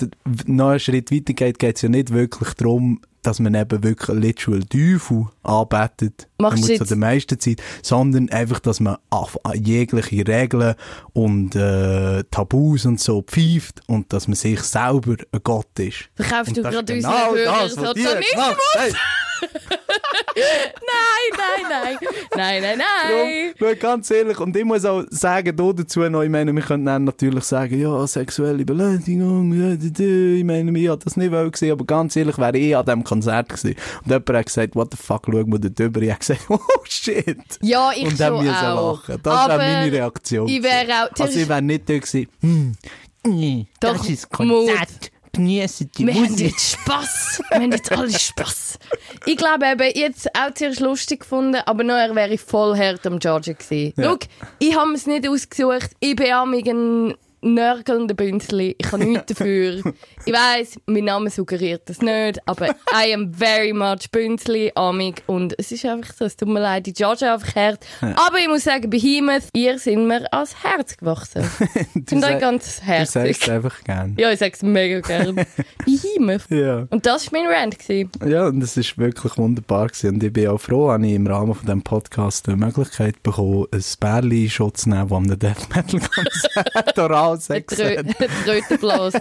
noch 0.47 0.69
einen 0.69 0.79
Schritt 0.79 1.11
weiter 1.11 1.33
geht, 1.33 1.59
geht 1.59 1.75
es 1.75 1.81
ja 1.83 1.89
nicht 1.89 2.11
wirklich 2.11 2.53
darum, 2.55 2.99
dass 3.21 3.39
man 3.39 3.53
eben 3.53 3.83
wirklich 3.83 4.17
literal 4.17 4.61
Teufel 4.63 5.27
anbetet, 5.43 6.27
Machst 6.39 6.63
du 6.63 6.67
zu 6.67 6.73
jetzt- 6.73 6.89
der 6.89 6.97
meisten 6.97 7.39
Zeit, 7.39 7.61
sondern 7.83 8.29
einfach, 8.29 8.59
dass 8.59 8.79
man 8.79 8.97
auf 9.11 9.37
jegliche 9.53 10.27
Regeln 10.27 10.73
und 11.13 11.55
äh, 11.55 12.23
Tabus 12.31 12.85
und 12.85 12.99
so 12.99 13.21
pfeift 13.21 13.81
und 13.87 14.11
dass 14.13 14.27
man 14.27 14.35
sich 14.35 14.61
selber 14.61 15.15
ein 15.31 15.39
Gott 15.43 15.67
ist. 15.79 16.09
Verkaufst 16.15 16.57
du 16.57 16.61
gerade 16.63 16.85
genau 16.95 17.31
unsere 17.31 17.45
Hörer 17.51 17.61
das, 17.63 17.73
Satanismus? 17.73 18.95
Haben. 19.41 19.49
Nein, 20.35 21.31
nein, 21.37 21.65
nein. 21.69 21.97
Nein, 22.35 22.61
nein, 22.61 22.77
nein. 22.79 23.53
Darum, 23.59 23.79
ganz 23.79 24.11
ehrlich, 24.11 24.39
und 24.39 24.55
ich 24.55 24.63
muss 24.65 24.85
auch 24.85 25.03
sagen, 25.09 25.55
da 25.55 25.71
dazu 25.73 26.01
noch, 26.09 26.21
ich 26.23 26.29
meine, 26.29 26.53
wir 26.53 26.61
können 26.61 26.85
dann 26.85 27.05
natürlich 27.05 27.43
sagen, 27.45 27.79
ja, 27.79 28.05
sexuelle 28.07 28.65
Beleidigung, 28.65 29.51
d- 29.77 30.35
ich 30.37 30.43
meine, 30.43 30.77
ich 30.77 30.87
habe 30.89 31.03
das 31.03 31.15
nicht 31.17 31.31
wollen 31.31 31.51
gesehen, 31.51 31.71
aber 31.71 31.85
ganz 31.85 32.15
ehrlich, 32.15 32.37
wäre 32.37 32.57
ich 32.57 32.75
an 32.75 32.85
diesem 32.85 33.03
Konzert 33.03 33.49
gewesen. 33.49 33.75
Und 34.03 34.11
jemand 34.11 34.29
hat 34.29 34.45
gesagt, 34.45 34.75
what 34.75 34.89
the 34.91 34.97
fuck, 34.97 35.23
schau 35.31 35.43
mal 35.45 35.59
da 35.59 35.69
drüber. 35.69 36.01
Ich 36.01 36.09
habe 36.09 36.19
gesagt, 36.19 36.41
oh 36.49 36.59
shit. 36.83 37.37
Ja, 37.61 37.91
ich 37.95 38.03
und 38.05 38.19
dann 38.19 38.35
schon 38.35 38.45
müssen 38.45 38.55
auch. 38.65 39.07
lachen. 39.07 39.19
Das 39.23 39.47
wäre 39.47 39.57
meine 39.57 39.91
Reaktion. 39.91 40.47
Ich 40.47 40.61
wäre 40.63 41.05
auch... 41.05 41.19
also 41.19 41.39
ich 41.39 41.47
wäre 41.47 41.61
nicht 41.61 41.89
da 41.89 41.93
gewesen, 41.97 42.27
hm, 42.41 42.75
nee, 43.27 43.67
Doch, 43.79 43.97
das 43.97 44.09
ist 44.09 44.39
Mut. 44.39 44.67
Konzert. 44.67 45.11
Geniessen 45.31 45.91
die 45.97 46.07
Wir 46.07 46.13
haben 46.13 46.21
Musik. 46.31 46.47
jetzt 46.51 46.71
Spass. 46.71 47.41
Wir 47.49 47.57
haben 47.59 47.71
jetzt 47.73 47.91
alle 47.91 48.09
Spass. 48.17 48.79
Ich 49.27 49.37
glaube 49.37 49.65
eben, 49.65 49.91
jetzt 49.95 50.29
auch 50.35 50.53
zuerst 50.53 50.79
lustig 50.79 51.21
gefunden, 51.21 51.59
aber 51.65 51.83
nachher 51.83 52.15
wäre 52.15 52.33
ich 52.33 52.41
voll 52.41 52.77
hart 52.77 53.05
am 53.07 53.17
Judgen 53.19 53.57
gewesen. 53.57 53.93
Ja. 53.97 54.03
Schau, 54.11 54.17
ich 54.59 54.77
habe 54.77 54.91
es 54.93 55.07
nicht 55.07 55.27
ausgesucht. 55.27 55.91
Ich 55.99 56.15
bin 56.15 56.31
amig 56.31 56.67
ein 56.67 57.15
nörgelnder 57.53 58.13
Bünzli. 58.15 58.75
Ich 58.77 58.91
habe 58.91 59.05
nichts 59.05 59.25
dafür. 59.33 59.81
Ich 60.27 60.33
weiss, 60.33 60.79
mein 60.87 61.03
Name 61.03 61.29
suggeriert 61.29 61.83
das 61.87 62.01
nicht, 62.01 62.39
aber 62.47 62.69
I 62.91 63.13
am 63.13 63.31
very 63.31 63.73
much 63.73 64.09
Bünzli, 64.11 64.71
amig. 64.73 65.21
Und 65.27 65.53
es 65.59 65.71
ist 65.71 65.85
einfach 65.85 66.11
so, 66.15 66.25
es 66.25 66.35
tut 66.35 66.47
mir 66.49 66.61
leid, 66.61 66.87
die 66.87 66.93
judge 66.97 67.31
einfach 67.31 67.55
hart. 67.55 67.85
Aber 68.01 68.39
ich 68.39 68.47
muss 68.47 68.63
sagen, 68.63 68.89
Behemoth, 68.89 69.43
ihr 69.53 69.77
sind 69.77 70.07
mir 70.07 70.25
als 70.33 70.63
Herz 70.63 70.97
gewachsen. 70.97 71.43
Ich 71.95 72.09
finde 72.09 72.27
euch 72.27 72.39
ganz 72.39 72.79
Du 72.79 72.85
herzig. 72.87 73.11
sagst 73.13 73.43
es 73.43 73.49
einfach 73.49 73.83
gern. 73.83 74.15
Ja, 74.17 74.31
ich 74.31 74.39
sag's 74.39 74.63
mega 74.63 74.99
gern. 75.01 75.35
Behemoth. 75.85 76.49
Ja. 76.49 76.87
Und 76.89 77.05
das 77.05 77.31
war 77.31 77.39
mein 77.41 77.51
Rant. 77.51 77.77
Gewesen. 77.77 78.09
Ja, 78.25 78.47
und 78.47 78.61
es 78.63 78.75
ist 78.77 78.97
wirklich 78.97 79.37
wunderbar 79.37 79.87
gewesen. 79.87 80.15
Und 80.15 80.23
ich 80.23 80.33
bin 80.33 80.47
auch 80.47 80.57
froh, 80.59 80.87
dass 80.89 81.01
ich 81.05 81.13
im 81.13 81.27
Rahmen 81.27 81.53
von 81.53 81.65
diesem 81.65 81.83
Podcast 81.83 82.47
die 82.47 82.55
Möglichkeit 82.55 83.21
bekommen, 83.21 83.65
ein 83.71 83.83
Bärli-Schutz 83.99 84.81
zu 84.83 84.89
nehmen, 84.89 85.07
das 85.09 85.17
am 85.17 85.27
Death 85.39 85.75
Metal 85.75 85.99
Konzert 85.99 86.97
oral 86.99 87.34
genau 87.35 87.59
Sex 87.59 87.75
Trö 87.75 87.97
hat. 87.97 88.05
Trötenblas. 88.45 89.13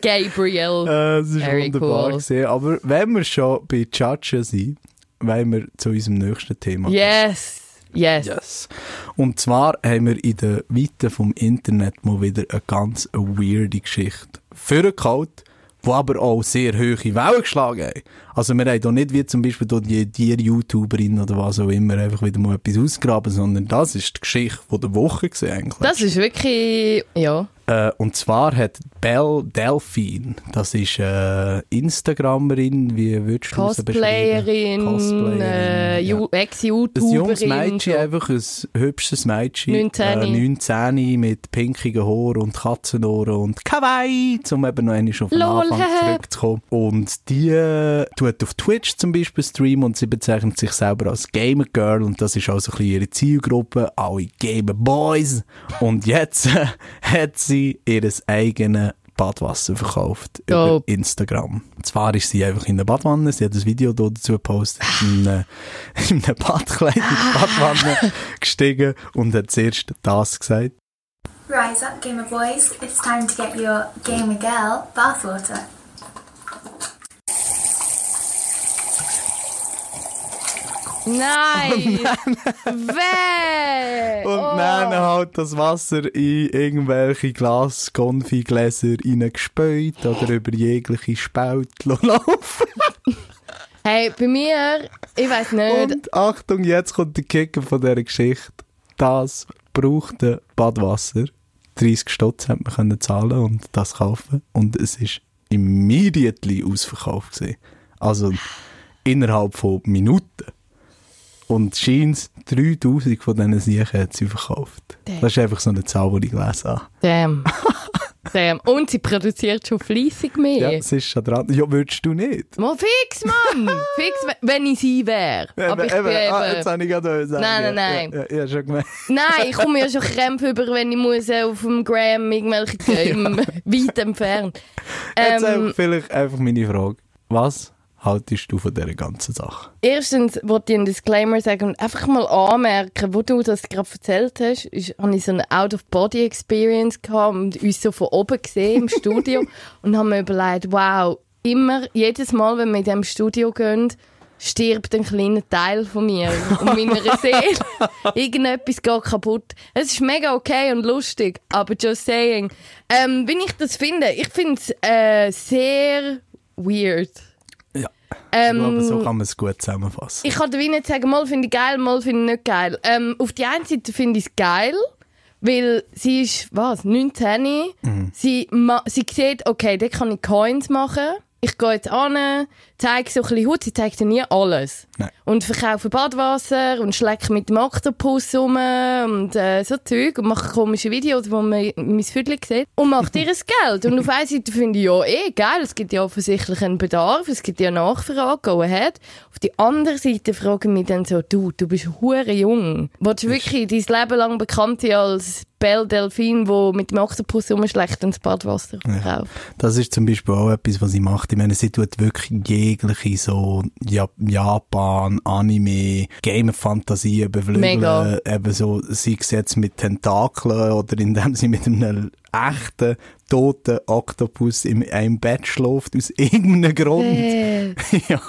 Gabriel. 0.00 0.86
Äh, 0.88 1.20
ist 1.20 1.38
Very 1.38 1.64
wunderbar 1.66 2.04
cool. 2.04 2.12
gewesen. 2.12 2.46
Aber 2.46 2.78
wenn 2.82 3.14
wir 3.14 3.24
schon 3.24 3.66
bei 3.66 3.86
Judgen 3.92 4.44
sind, 4.44 4.78
wollen 5.20 5.52
wir 5.52 5.66
zu 5.76 5.90
unserem 5.90 6.18
nächsten 6.18 6.58
Thema. 6.58 6.88
Yes. 6.88 7.62
Yes. 7.94 8.26
Yes. 8.26 8.68
Und 9.16 9.40
zwar 9.40 9.78
haben 9.84 10.06
wir 10.06 10.22
in 10.22 10.36
der 10.36 10.64
Weite 10.68 11.10
vom 11.10 11.32
Internet 11.32 12.04
mal 12.04 12.20
wieder 12.20 12.44
eine 12.50 12.62
ganz 12.66 13.08
weirde 13.12 13.80
Geschichte 13.80 14.40
vorgehauen, 14.52 15.28
die 15.84 15.90
aber 15.90 16.20
auch 16.20 16.42
sehr 16.42 16.74
hohe 16.74 16.96
Wellen 17.14 17.40
geschlagen 17.40 17.86
haben. 17.86 18.02
Also 18.34 18.54
wir 18.54 18.66
haben 18.66 18.80
hier 18.80 18.92
nicht 18.92 19.12
wie 19.12 19.24
zum 19.26 19.42
Beispiel 19.42 19.66
die, 19.66 20.06
die 20.06 20.34
YouTuberin 20.34 21.20
oder 21.20 21.36
was 21.38 21.58
auch 21.60 21.68
immer 21.68 21.94
einfach 21.94 22.22
wieder 22.22 22.38
mal 22.38 22.56
etwas 22.56 22.78
ausgraben, 22.78 23.32
sondern 23.32 23.66
das 23.66 23.94
ist 23.94 24.16
die 24.16 24.20
Geschichte 24.20 24.58
von 24.68 24.80
der 24.80 24.94
Woche 24.94 25.28
gewesen 25.28 25.50
eigentlich. 25.50 25.78
Das 25.80 26.00
ist 26.00 26.16
wirklich, 26.16 27.04
ja. 27.14 27.48
Äh, 27.68 27.90
und 27.98 28.16
zwar 28.16 28.56
hat 28.56 28.78
Belle 29.02 29.44
Delphine, 29.44 30.34
das 30.52 30.72
ist 30.72 30.98
äh, 30.98 31.60
Instagramerin, 31.68 32.96
wie 32.96 33.24
würdest 33.26 33.52
du 33.56 33.84
beschreiben? 33.84 34.84
Cosplayerin, 34.84 35.40
äh, 35.40 36.00
ja. 36.00 36.16
Ju- 36.16 36.28
Ein 36.32 36.48
junges 36.88 37.42
Ex-YouTuberin. 37.42 37.48
Mädchen, 37.48 37.92
so. 37.92 37.98
einfach 37.98 38.28
ein 38.30 38.42
hübsches 38.80 39.26
Mädchen. 39.26 39.74
19. 39.74 40.06
Äh, 40.22 40.26
19 40.48 41.20
mit 41.20 41.50
pinkigen 41.50 42.02
Haaren 42.04 42.38
und 42.38 42.54
Katzenohren 42.54 43.34
und 43.34 43.64
Kawaii, 43.64 44.40
um 44.50 44.64
eben 44.64 44.86
noch 44.86 44.94
einmal 44.94 45.12
auf 45.20 45.28
den 45.28 45.38
Lol, 45.38 45.72
Anfang 45.72 45.80
zurückzukommen. 46.00 46.62
Und 46.70 47.28
die 47.28 47.50
äh, 47.50 48.06
tut 48.16 48.42
auf 48.42 48.54
Twitch 48.54 48.96
zum 48.96 49.12
Beispiel 49.12 49.44
streamen 49.44 49.84
und 49.84 49.96
sie 49.98 50.06
bezeichnet 50.06 50.58
sich 50.58 50.72
selber 50.72 51.10
als 51.10 51.28
Gamer 51.30 51.64
Girl 51.70 52.02
und 52.02 52.20
das 52.22 52.34
ist 52.34 52.48
also 52.48 52.72
ein 52.72 52.78
bisschen 52.78 52.92
ihre 52.94 53.10
Zielgruppe, 53.10 53.92
alle 53.96 54.26
Gamer 54.38 54.72
Boys. 54.74 55.44
Und 55.80 56.06
jetzt 56.06 56.46
äh, 56.46 56.66
hat 57.02 57.36
sie 57.38 57.57
ihr 57.86 58.12
eigenes 58.26 58.92
Badwasser 59.18 59.76
verkauft 59.76 60.42
über 60.46 60.66
Dope. 60.66 60.92
Instagram. 60.92 61.62
Und 61.76 61.86
zwar 61.86 62.14
ist 62.14 62.30
sie 62.30 62.44
einfach 62.44 62.66
in 62.66 62.76
der 62.76 62.84
Badwanne, 62.84 63.32
sie 63.32 63.44
hat 63.44 63.52
ein 63.52 63.64
Video 63.64 63.92
da 63.92 64.08
dazu 64.08 64.32
gepostet, 64.32 64.86
in 65.02 65.28
einem, 65.28 65.44
in 66.08 66.24
einem 66.24 66.36
Badkleid 66.36 66.96
in 66.96 67.02
die 67.02 67.38
Badwanne 67.38 68.12
gestiegen 68.40 68.94
und 69.14 69.34
hat 69.34 69.50
zuerst 69.50 69.92
das 70.02 70.38
gesagt. 70.38 70.72
Rise 71.48 71.86
up, 71.86 72.00
Gamer 72.00 72.24
Boys. 72.24 72.72
It's 72.82 73.00
time 73.00 73.26
to 73.26 73.34
get 73.34 73.56
your 73.56 73.86
Gamer 74.04 74.34
Girl 74.34 74.86
bathwater. 74.94 75.60
Nein! 81.16 82.00
Weh! 82.64 84.26
Und 84.26 84.38
oh. 84.38 84.56
dann 84.56 84.94
halt 84.94 85.38
das 85.38 85.56
Wasser 85.56 86.14
in 86.14 86.48
irgendwelche 86.50 87.32
Glas-Konfi-Gläser 87.32 88.96
reingespäut 89.04 90.04
oder 90.04 90.28
über 90.28 90.52
jegliche 90.54 91.16
Spalte 91.16 91.88
laufen. 91.88 92.66
Hey, 93.84 94.12
bei 94.18 94.28
mir, 94.28 94.90
ich 95.16 95.30
weiß 95.30 95.52
nicht. 95.52 95.92
Und 95.92 96.12
Achtung, 96.12 96.64
jetzt 96.64 96.92
kommt 96.92 97.16
der 97.16 97.24
Kicker 97.24 97.62
von 97.62 97.80
dieser 97.80 98.02
Geschichte. 98.02 98.52
Das 98.98 99.46
brauchte 99.72 100.42
Badwasser. 100.56 101.24
30 101.76 102.10
Stutz 102.10 102.48
hat 102.48 102.62
man 102.64 102.74
können 102.74 103.00
zahlen 103.00 103.38
und 103.38 103.64
das 103.72 103.94
kaufen. 103.94 104.42
Und 104.52 104.76
es 104.76 104.96
ist 104.96 105.22
immediately 105.48 106.64
ausverkauft 106.64 107.38
gewesen. 107.38 107.56
Also 107.98 108.32
innerhalb 109.04 109.56
von 109.56 109.80
Minuten. 109.84 110.52
Und 111.48 111.76
scheint 111.76 112.30
3000 112.46 113.22
von 113.22 113.34
diesen 113.36 113.58
Siechen 113.60 114.00
hat 114.00 114.12
sie 114.14 114.26
verkauft. 114.26 114.82
Damn. 115.06 115.20
Das 115.20 115.32
ist 115.32 115.38
einfach 115.38 115.60
so 115.60 115.70
eine 115.70 115.82
Zahl, 115.84 116.10
die 116.20 116.26
ich 116.26 116.32
gelesen 116.32 116.68
habe. 116.70 116.82
Damn. 117.00 117.44
Damn. 118.34 118.60
Und 118.66 118.90
sie 118.90 118.98
produziert 118.98 119.66
schon 119.66 119.78
fleissig 119.78 120.36
mehr. 120.36 120.72
Ja, 120.72 120.78
es 120.78 120.92
ist 120.92 121.06
schon 121.06 121.24
dran. 121.24 121.46
Ja, 121.50 121.70
würdest 121.70 122.04
du 122.04 122.12
nicht? 122.12 122.58
Mal 122.58 122.76
fix, 122.76 123.24
Mann! 123.24 123.74
fix, 123.96 124.14
we- 124.26 124.36
wenn 124.46 124.66
ich 124.66 124.80
sie 124.80 125.06
wäre. 125.06 125.48
Aber 125.56 125.86
ich 125.86 125.90
bin 125.92 126.00
Eben, 126.00 126.08
ah, 126.30 126.46
eben... 126.46 126.56
jetzt 126.56 126.66
habe 126.66 126.82
ich 126.84 126.90
gerade 126.90 127.26
sagen. 127.26 127.40
Nein, 127.42 127.74
nein, 127.74 128.10
Ja, 128.12 128.18
nein. 128.18 128.26
Ja, 128.30 128.36
ja, 128.36 128.42
ja, 128.42 128.48
schon 128.48 128.66
gemeint. 128.66 128.86
Nein, 129.08 129.24
ich 129.48 129.52
komme 129.56 129.78
ja 129.80 129.88
schon 129.88 130.02
Krämpfe 130.02 130.50
über, 130.50 130.66
wenn 130.66 130.92
ich 130.92 130.98
muss 130.98 131.30
äh, 131.30 131.44
auf 131.44 131.62
dem 131.62 131.82
Gram 131.84 132.30
irgendwelche 132.30 132.76
Themen 132.78 133.38
weit 133.38 133.98
entfernt. 133.98 134.60
Jetzt 135.16 135.42
Ähm, 135.44 135.62
einfach 135.62 135.74
vielleicht 135.76 136.10
einfach 136.10 136.38
meine 136.38 136.66
Frage. 136.66 136.96
Was 137.30 137.72
haltest 138.00 138.50
du 138.52 138.58
von 138.58 138.72
dieser 138.72 138.94
ganzen 138.94 139.34
Sache? 139.34 139.70
Erstens 139.82 140.38
wollte 140.42 140.72
ich 140.72 140.78
einen 140.78 140.86
Disclaimer 140.86 141.40
sagen 141.40 141.68
und 141.68 141.80
einfach 141.80 142.06
mal 142.06 142.26
anmerken, 142.26 143.14
wo 143.14 143.22
du 143.22 143.42
das 143.42 143.62
gerade 143.62 143.88
erzählt 143.90 144.40
hast, 144.40 144.66
ist, 144.66 144.94
habe 144.98 145.16
ich 145.16 145.24
so 145.24 145.32
eine 145.32 145.50
Out-of-Body-Experience 145.50 147.02
gehabt 147.02 147.34
und 147.34 147.62
uns 147.62 147.82
so 147.82 147.92
von 147.92 148.08
oben 148.08 148.40
gesehen 148.40 148.82
im 148.82 148.88
Studio 148.88 149.44
und 149.82 149.96
haben 149.96 150.10
mir 150.10 150.20
überlegt, 150.20 150.70
wow, 150.70 151.18
immer, 151.42 151.86
jedes 151.92 152.32
Mal, 152.32 152.58
wenn 152.58 152.70
wir 152.70 152.78
in 152.78 152.84
diesem 152.84 153.04
Studio 153.04 153.50
gehen, 153.52 153.92
stirbt 154.38 154.94
ein 154.94 155.04
kleiner 155.04 155.48
Teil 155.48 155.84
von 155.84 156.06
mir 156.06 156.30
und 156.60 156.66
meiner 156.66 157.16
Seele. 157.20 157.58
Irgendetwas 158.14 158.80
geht 158.80 159.02
kaputt. 159.02 159.54
Es 159.74 159.92
ist 159.92 160.00
mega 160.00 160.34
okay 160.34 160.72
und 160.72 160.84
lustig, 160.84 161.40
aber 161.48 161.74
just 161.74 162.04
saying. 162.04 162.50
Ähm, 162.88 163.26
wie 163.26 163.44
ich 163.44 163.52
das 163.58 163.76
finde, 163.76 164.10
ich 164.12 164.28
finde 164.28 164.60
es 164.60 164.70
äh, 164.80 165.30
sehr 165.30 166.18
weird. 166.56 167.10
Ähm, 168.32 168.56
ich 168.56 168.62
glaube, 168.62 168.82
so 168.82 168.96
kann 168.98 169.16
man 169.16 169.20
es 169.22 169.36
gut 169.36 169.60
zusammenfassen. 169.60 170.26
ich 170.26 170.34
kann 170.34 170.50
dir 170.50 170.58
wie 170.58 170.68
nicht 170.68 170.86
sagen, 170.86 171.10
mal 171.10 171.26
finde 171.26 171.46
ich 171.46 171.50
geil, 171.50 171.78
mal 171.78 172.00
finde 172.00 172.24
ich 172.24 172.30
nicht 172.32 172.44
geil. 172.44 172.78
Ähm, 172.82 173.16
auf 173.18 173.32
die 173.32 173.44
einen 173.44 173.64
Seite 173.64 173.92
finde 173.92 174.18
ich 174.18 174.26
es 174.26 174.36
geil, 174.36 174.74
weil 175.40 175.84
sie 175.92 176.22
ist, 176.22 176.48
was, 176.52 176.84
19. 176.84 177.42
Mhm. 177.82 178.10
Sie, 178.12 178.48
sie 178.86 179.06
sieht, 179.10 179.46
okay, 179.48 179.76
da 179.76 179.88
kann 179.88 180.12
ich 180.12 180.22
Coins 180.22 180.68
machen. 180.68 181.16
Ich 181.40 181.56
gehe 181.56 181.72
jetzt 181.72 181.90
an, 181.90 182.46
zeige 182.78 183.10
so 183.10 183.22
ein 183.22 183.28
bisschen 183.28 183.50
Haut, 183.50 183.64
sie 183.64 183.72
zeigt 183.72 184.00
ja 184.00 184.06
nie 184.06 184.22
alles. 184.22 184.86
Nein. 184.96 185.10
Und 185.24 185.44
verkaufe 185.44 185.90
Badwasser 185.90 186.80
und 186.80 186.94
schlecke 186.94 187.32
mit 187.32 187.48
dem 187.48 187.56
Oktopus 187.56 188.34
rum 188.34 188.56
und 188.56 189.34
äh, 189.34 189.64
so 189.64 189.76
Zeug 189.76 190.18
und 190.18 190.26
mache 190.26 190.48
komische 190.52 190.90
Videos, 190.90 191.30
wo 191.30 191.42
man 191.42 191.72
mein 191.76 192.02
Viertel 192.04 192.38
sieht. 192.46 192.68
Und 192.76 192.90
macht 192.90 193.16
ihr 193.16 193.26
das 193.26 193.44
Geld. 193.44 193.84
Und 193.84 193.98
auf 193.98 194.08
einer 194.08 194.26
Seite 194.26 194.52
finde 194.52 194.78
ich, 194.78 194.84
ja, 194.84 195.04
eh, 195.04 195.30
geil, 195.32 195.60
es 195.62 195.74
gibt 195.74 195.92
ja 195.92 196.04
offensichtlich 196.04 196.62
einen 196.62 196.78
Bedarf, 196.78 197.28
es 197.28 197.42
gibt 197.42 197.60
ja 197.60 197.70
Nachfrage, 197.70 198.40
go 198.42 198.62
ahead. 198.62 199.00
Auf 199.30 199.38
die 199.40 199.58
andere 199.58 199.98
Seite 199.98 200.32
fragen 200.32 200.72
mich 200.72 200.86
dann 200.86 201.04
so, 201.04 201.20
du, 201.20 201.50
du 201.56 201.66
bist 201.66 201.88
hure 202.00 202.32
jung. 202.32 202.90
Willst 203.00 203.24
du 203.24 203.28
wirklich 203.28 203.66
dein 203.66 204.00
Leben 204.00 204.18
lang 204.18 204.38
bekannt 204.38 204.80
sein 204.82 204.92
als 204.92 205.42
Belle 205.58 205.86
Delphine, 205.86 206.46
wo 206.46 206.72
mit 206.72 206.92
dem 206.92 206.98
Oktopus 206.98 207.50
rumschlägt 207.50 208.04
und 208.04 208.14
das 208.14 208.20
Badwasser 208.20 208.78
verkauft? 208.80 209.30
Das 209.58 209.76
ist 209.76 209.92
zum 209.92 210.06
Beispiel 210.06 210.34
auch 210.34 210.50
etwas, 210.50 210.80
was 210.80 210.92
sie 210.92 211.00
macht. 211.00 211.32
Ich 211.32 211.38
meine, 211.38 211.54
sie 211.54 211.70
tut 211.70 211.98
wirklich 211.98 212.30
jegliche 212.68 213.16
so 213.16 213.62
ja 213.84 214.08
Japan, 214.18 215.20
Anime, 215.24 216.06
Game-Fantasien 216.22 217.30
beflügeln. 217.30 218.18
Eben 218.26 218.52
so, 218.52 218.80
sei 218.88 219.16
es 219.18 219.30
jetzt 219.30 219.56
mit 219.56 219.76
Tentakeln 219.76 220.72
oder 220.72 220.98
indem 220.98 221.34
sie 221.34 221.48
mit 221.48 221.66
einem 221.66 222.10
echten, 222.32 222.96
toten 223.28 223.78
Oktopus 223.86 224.64
in 224.64 224.88
einem 224.90 225.18
Bett 225.18 225.46
schläft, 225.46 225.96
aus 225.96 226.10
irgendeinem 226.10 226.74
Grund. 226.74 227.04
Äh, 227.04 227.74
ja. 228.08 228.20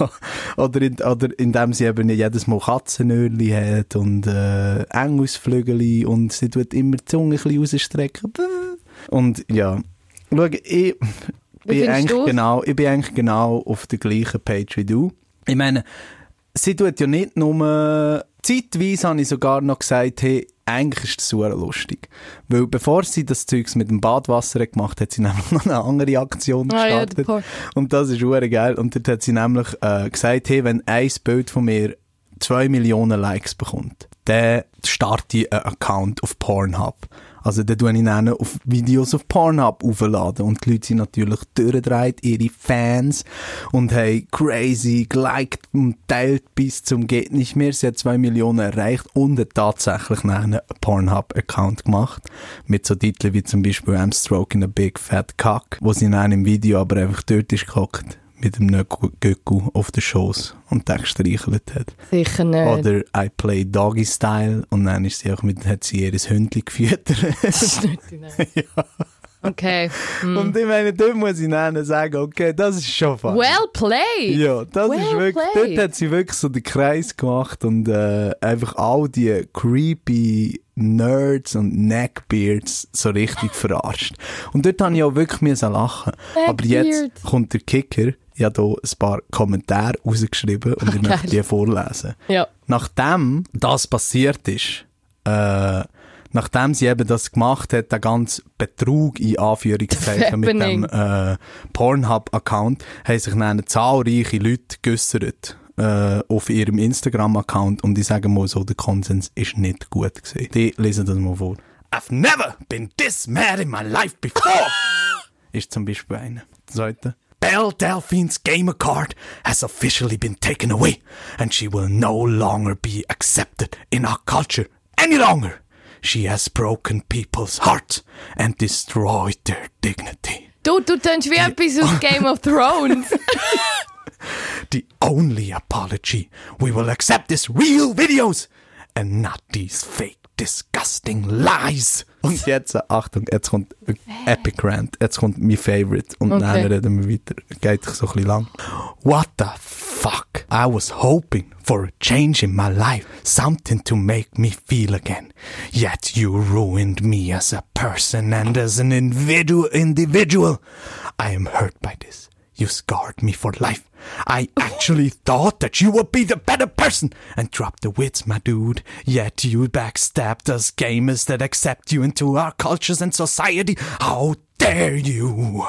Oder, 0.58 0.82
in, 0.82 0.96
oder 0.96 1.28
indem 1.38 1.74
sie 1.74 1.86
eben 1.86 2.10
jedes 2.10 2.48
Mal 2.48 2.60
Katzenöhrli 2.60 3.50
hat 3.50 3.96
und 3.96 4.28
äh, 4.28 4.84
Engelsflügel 4.84 6.06
und 6.06 6.34
sie 6.34 6.50
tut 6.50 6.74
immer 6.74 6.98
die 6.98 7.06
Zunge 7.06 7.36
ein 7.36 7.44
bisschen 7.44 7.60
rausstrecken. 7.60 8.34
Und 9.10 9.46
ja, 9.50 9.80
schau, 10.32 10.46
ich 10.46 10.96
bin 11.70 11.90
eigentlich 11.90 12.26
genau, 12.26 12.64
ich 12.64 12.76
bin 12.76 12.88
eigentlich 12.88 13.16
genau 13.16 13.64
auf 13.66 13.88
der 13.88 14.00
gleichen 14.00 14.42
Page 14.42 14.78
wie 14.78 14.86
du. 14.86 15.12
Ich 15.48 15.56
meine, 15.56 15.84
sie 16.54 16.76
tut 16.76 17.00
ja 17.00 17.08
nicht 17.08 17.38
nur, 17.38 18.24
zeitweise 18.42 19.08
habe 19.08 19.22
ich 19.22 19.28
sogar 19.28 19.62
noch 19.62 19.80
gesagt, 19.80 20.22
hey, 20.22 20.48
eigentlich 20.66 21.06
ist 21.10 21.20
das 21.20 21.30
super 21.30 21.50
lustig. 21.50 22.10
Weil 22.48 22.68
bevor 22.68 23.04
sie 23.04 23.26
das 23.26 23.46
Zeugs 23.48 23.76
mit 23.76 23.90
dem 23.90 24.02
Badwasser 24.02 24.60
hat 24.60 24.74
gemacht 24.74 25.02
hat, 25.02 25.12
sie 25.12 25.22
nämlich 25.24 25.52
noch 25.52 25.66
eine 25.66 25.82
andere 25.84 26.20
Aktion 26.20 26.72
Ah 26.72 26.88
ja, 26.88 27.06
gestartet. 27.06 27.18
der 27.18 27.24
Part. 27.24 27.44
und 27.76 27.92
das 27.94 28.10
ist 28.10 28.20
super 28.20 28.48
geil. 28.48 28.76
Und 28.76 28.96
dort 28.96 29.08
hat 29.08 29.24
sie 29.24 29.32
nämlich 29.32 29.68
äh, 29.82 30.10
gesagt, 30.10 30.50
hey, 30.50 30.64
wenn 30.64 30.86
ein 30.88 31.10
Bild 31.24 31.50
von 31.50 31.66
mir 31.66 31.98
zwei 32.40 32.70
Millionen 32.70 33.20
Likes 33.20 33.56
bekommt, 33.56 34.08
dann 34.26 34.64
starte 34.86 35.40
ich 35.40 35.52
einen 35.52 35.64
Account 35.64 36.22
auf 36.24 36.38
Pornhub. 36.38 36.96
Also 37.44 37.64
dann 37.64 37.78
tue 37.78 37.94
ich 37.94 38.04
dann 38.04 38.30
auf 38.30 38.58
Videos 38.66 39.14
auf 39.14 39.28
Pornhub 39.28 39.84
aufladen. 39.84 40.46
Und 40.46 40.66
die 40.66 40.72
Leute 40.72 40.88
sind 40.88 40.98
natürlich 40.98 41.40
durchgedreht, 41.56 42.24
ihre 42.24 42.50
Fans. 42.50 43.26
Und 43.72 43.94
haben 43.94 44.28
crazy 44.32 45.08
geliked 45.10 45.62
und 45.74 45.96
teilt 46.08 46.44
bis 46.56 46.84
zum 46.84 47.08
geht 47.08 47.32
nicht 47.32 47.56
mehr. 47.56 47.74
Sie 47.74 47.88
hat 47.88 47.98
zwei 47.98 48.18
Millionen 48.18 48.60
erreicht 48.60 49.06
und 49.14 49.40
hat 49.40 49.54
tatsächlich 49.54 50.24
einen 50.24 50.60
Pornhub-Account 50.82 51.86
gemacht. 51.86 52.24
Mit 52.66 52.86
so 52.86 52.96
Titeln 52.96 53.34
wie 53.34 53.44
zum 53.44 53.62
Beispiel 53.62 53.96
I'm 53.96 54.14
stroking 54.14 54.64
a 54.64 54.68
big 54.68 55.00
fat 55.00 55.38
cock, 55.38 55.78
wo 55.82 55.94
sie 55.94 56.10
dann 56.10 56.32
im 56.32 56.46
Video 56.46 56.80
aber 56.80 56.98
einfach 56.98 57.24
dort 57.24 57.52
ist 57.54 57.68
gehockt 57.68 58.18
mit 58.40 58.60
einem 58.60 58.86
Göcku 59.20 59.70
auf 59.74 59.92
den 59.92 60.02
Schoß 60.02 60.56
und 60.70 60.88
den 60.88 60.98
gestreichelt 60.98 61.76
hat. 61.76 61.96
sicher 62.10 62.44
nicht. 62.44 62.68
Oder 62.68 63.00
I 63.16 63.30
play 63.36 63.66
Doggy 63.66 64.06
Style 64.06 64.64
und 64.70 64.86
dann 64.86 65.06
ist 65.06 65.20
sie 65.20 65.32
auch 65.32 65.44
mit, 65.44 65.66
hat 65.66 65.84
sie 65.84 66.04
ihr 66.06 66.12
Hündchen 66.12 66.64
gefüttert. 66.66 67.18
Das 67.42 67.62
ist 67.62 67.84
nicht 67.84 68.02
Ernst. 68.12 68.52
Okay. 69.42 69.90
Hm. 70.20 70.36
Und 70.36 70.58
ich 70.58 70.66
meine, 70.66 70.92
dort 70.92 71.16
muss 71.16 71.40
ich 71.40 71.48
nennen 71.48 71.86
sagen, 71.86 72.18
okay, 72.18 72.54
das 72.54 72.76
ist 72.76 72.94
schon 72.94 73.18
fun. 73.18 73.38
Well 73.38 73.70
played. 73.72 74.38
Ja, 74.38 74.66
das 74.66 74.90
ist 74.90 74.98
Well 74.98 75.18
wirklich, 75.18 75.46
played. 75.54 75.78
dort 75.78 75.84
hat 75.86 75.96
sie 75.96 76.12
wirklich 76.12 76.38
so 76.38 76.50
den 76.50 76.62
Kreis 76.62 77.16
gemacht 77.16 77.64
und 77.64 77.88
äh, 77.88 78.32
einfach 78.42 78.76
all 78.76 79.08
die 79.08 79.48
creepy 79.54 80.62
Nerds 80.80 81.56
und 81.56 81.76
Neckbeards 81.76 82.88
so 82.92 83.10
richtig 83.10 83.54
verarscht. 83.54 84.16
Und 84.54 84.66
dort 84.66 84.82
habe 84.82 84.96
ich 84.96 85.04
auch 85.04 85.16
wirklich 85.16 85.62
lachen. 85.62 86.14
Aber 86.48 86.64
jetzt 86.66 87.24
kommt 87.24 87.54
der 87.54 87.62
Kicker, 87.62 88.14
ich 88.36 88.46
habe 88.46 88.62
hier 88.62 88.76
ein 88.76 88.98
paar 88.98 89.20
Kommentare 89.32 89.96
rausgeschrieben 90.06 90.74
und 90.76 90.96
ich 90.96 91.02
möchte 91.08 91.28
die 91.28 91.44
vorlesen. 91.44 92.16
Ja. 92.28 92.48
Nachdem 92.68 93.44
das 93.54 93.88
passiert 93.88 94.48
ist, 94.48 94.86
äh, 95.26 95.84
nachdem 96.32 96.74
sie 96.74 96.88
eben 96.88 97.06
das 97.08 97.32
gemacht 97.32 97.74
hat, 97.74 97.92
der 97.92 98.00
ganze 98.00 98.44
Betrug 98.58 99.20
in 99.20 99.38
Anführungszeichen 99.40 100.40
mit 100.40 100.50
dem 100.50 100.86
äh, 100.86 101.38
Pornhub-Account, 101.74 102.86
haben 103.04 103.20
sich 103.20 103.34
dann 103.36 103.66
zahlreiche 103.66 104.38
Leute 104.38 104.78
geäussert 104.82 105.58
äh, 105.80 106.22
auf 106.28 106.50
ihrem 106.50 106.78
Instagram-Account 106.78 107.84
und 107.84 107.96
die 107.96 108.04
sagen 108.04 108.34
mal 108.34 108.48
so, 108.48 108.64
der 108.64 108.76
Konsens 108.76 109.32
ist 109.36 109.58
nicht 109.58 109.90
gut 109.90 110.24
gewesen. 110.24 110.50
Die 110.54 110.74
lesen 110.78 111.06
das 111.06 111.16
mal 111.18 111.36
vor. 111.36 111.56
I've 111.92 112.14
never 112.14 112.56
been 112.68 112.92
this 112.98 113.28
mad 113.28 113.60
in 113.60 113.70
my 113.70 113.82
life 113.82 114.16
before! 114.22 114.68
ist 115.52 115.72
zum 115.72 115.86
Beispiel 115.86 116.18
einer. 116.18 116.42
Der 116.68 116.74
zweite. 116.74 117.16
Belle 117.40 117.74
Delphine's 117.74 118.44
gamer 118.44 118.74
card 118.74 119.16
has 119.46 119.64
officially 119.64 120.18
been 120.18 120.36
taken 120.40 120.72
away, 120.72 121.02
and 121.38 121.54
she 121.54 121.72
will 121.72 121.88
no 121.88 122.14
longer 122.26 122.76
be 122.76 123.06
accepted 123.10 123.78
in 123.90 124.06
our 124.06 124.20
culture 124.26 124.68
any 124.98 125.16
longer. 125.16 125.62
She 126.02 126.28
has 126.30 126.50
broken 126.50 127.02
people's 127.08 127.60
hearts 127.60 128.04
and 128.36 128.58
destroyed 128.60 129.38
their 129.46 129.68
dignity. 129.82 130.50
Du, 130.64 130.82
du 130.82 130.98
tönst 130.98 131.30
wie 131.30 131.38
etwas 131.38 131.80
aus 131.82 132.00
Game 132.00 132.26
of 132.26 132.40
Thrones. 132.44 133.08
The 134.72 134.86
only 135.02 135.52
apology 135.52 136.30
we 136.60 136.72
will 136.72 136.90
accept 136.90 137.32
is 137.32 137.50
real 137.50 137.94
videos 137.94 138.48
and 138.96 139.22
not 139.22 139.42
these 139.52 139.84
fake, 139.86 140.18
disgusting 140.38 141.24
lies. 141.28 142.06
Und 142.22 142.46
jetzt, 142.46 142.76
Achtung, 142.92 143.26
jetzt 143.32 143.50
kommt 143.50 143.74
äh, 143.88 143.94
Epic 144.26 144.58
Rant, 144.62 144.98
jetzt 145.02 145.18
kommt 145.20 145.38
mein 145.38 145.56
Favorite 145.58 146.16
und 146.20 146.34
Okay. 146.34 146.42
dann 146.42 146.66
reden 146.72 147.04
wir 147.08 147.14
weiter. 147.14 147.36
Geht 147.62 147.86
so 147.86 148.08
ein 148.08 148.14
bisschen 148.14 148.28
lang. 148.28 148.48
What 149.04 149.30
the 149.40 149.46
fuck? 149.58 150.46
I 150.52 150.66
was 150.66 150.90
hoping 150.92 151.54
for 151.64 151.86
a 151.86 151.90
change 152.02 152.44
in 152.44 152.54
my 152.56 152.68
life, 152.70 153.06
something 153.24 153.82
to 153.86 153.96
make 153.96 154.38
me 154.38 154.50
feel 154.52 154.94
again. 154.96 155.32
Yet 155.72 156.16
you 156.18 156.36
ruined 156.38 157.02
me 157.04 157.32
as 157.34 157.54
a 157.54 157.64
person 157.74 158.34
and 158.34 158.58
as 158.58 158.80
an 158.80 158.92
individual. 158.92 160.60
I 161.20 161.32
am 161.36 161.46
hurt 161.46 161.80
by 161.82 161.96
this. 162.00 162.29
You 162.60 162.68
scarred 162.68 163.24
me 163.24 163.32
for 163.32 163.54
life. 163.62 163.90
I 164.28 164.50
actually 164.58 165.10
thought 165.26 165.62
that 165.62 165.80
you 165.80 165.92
would 165.92 166.12
be 166.12 166.26
the 166.26 166.36
better 166.36 166.68
person 166.68 167.14
and 167.38 167.50
drop 167.50 167.80
the 167.80 167.90
wits, 167.90 168.28
my 168.28 168.40
dude. 168.40 168.84
Yet 169.06 169.46
you 169.46 169.70
backstabbed 169.70 170.50
us 170.50 170.70
gamers 170.70 171.26
that 171.28 171.42
accept 171.42 171.94
you 171.94 172.04
into 172.04 172.38
our 172.38 172.52
cultures 172.52 173.02
and 173.02 173.16
society. 173.16 173.78
How 174.02 174.36
dare 174.58 174.98
you? 174.98 175.64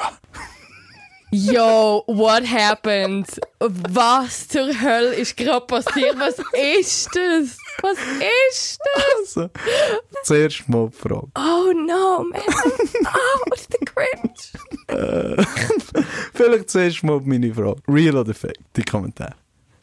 Yo, 1.31 2.03
what 2.07 2.45
happened? 2.45 3.39
Was 3.61 4.49
zur 4.49 4.75
Hölle 4.83 5.15
ist 5.15 5.37
gerade 5.37 5.65
passiert? 5.67 6.19
Was 6.19 6.41
ist 6.53 7.15
das? 7.15 7.57
Was 7.83 7.99
ist 8.53 8.79
das? 8.95 9.37
Also, 9.37 9.51
zuerst 10.25 10.69
mal 10.69 10.89
die 10.89 10.97
Frage. 10.97 11.27
Oh 11.37 11.73
no, 11.75 12.25
man. 12.31 12.41
Oh, 12.41 13.51
what's 13.51 13.67
the 13.71 13.79
cringe? 13.85 14.35
Vielleicht 16.35 16.71
zuerst 16.71 17.03
mal 17.03 17.21
meine 17.25 17.53
Frage. 17.55 17.81
Real 17.89 18.17
oder 18.17 18.35
fake? 18.35 18.59
Die 18.77 18.83
Kommentare. 18.83 19.35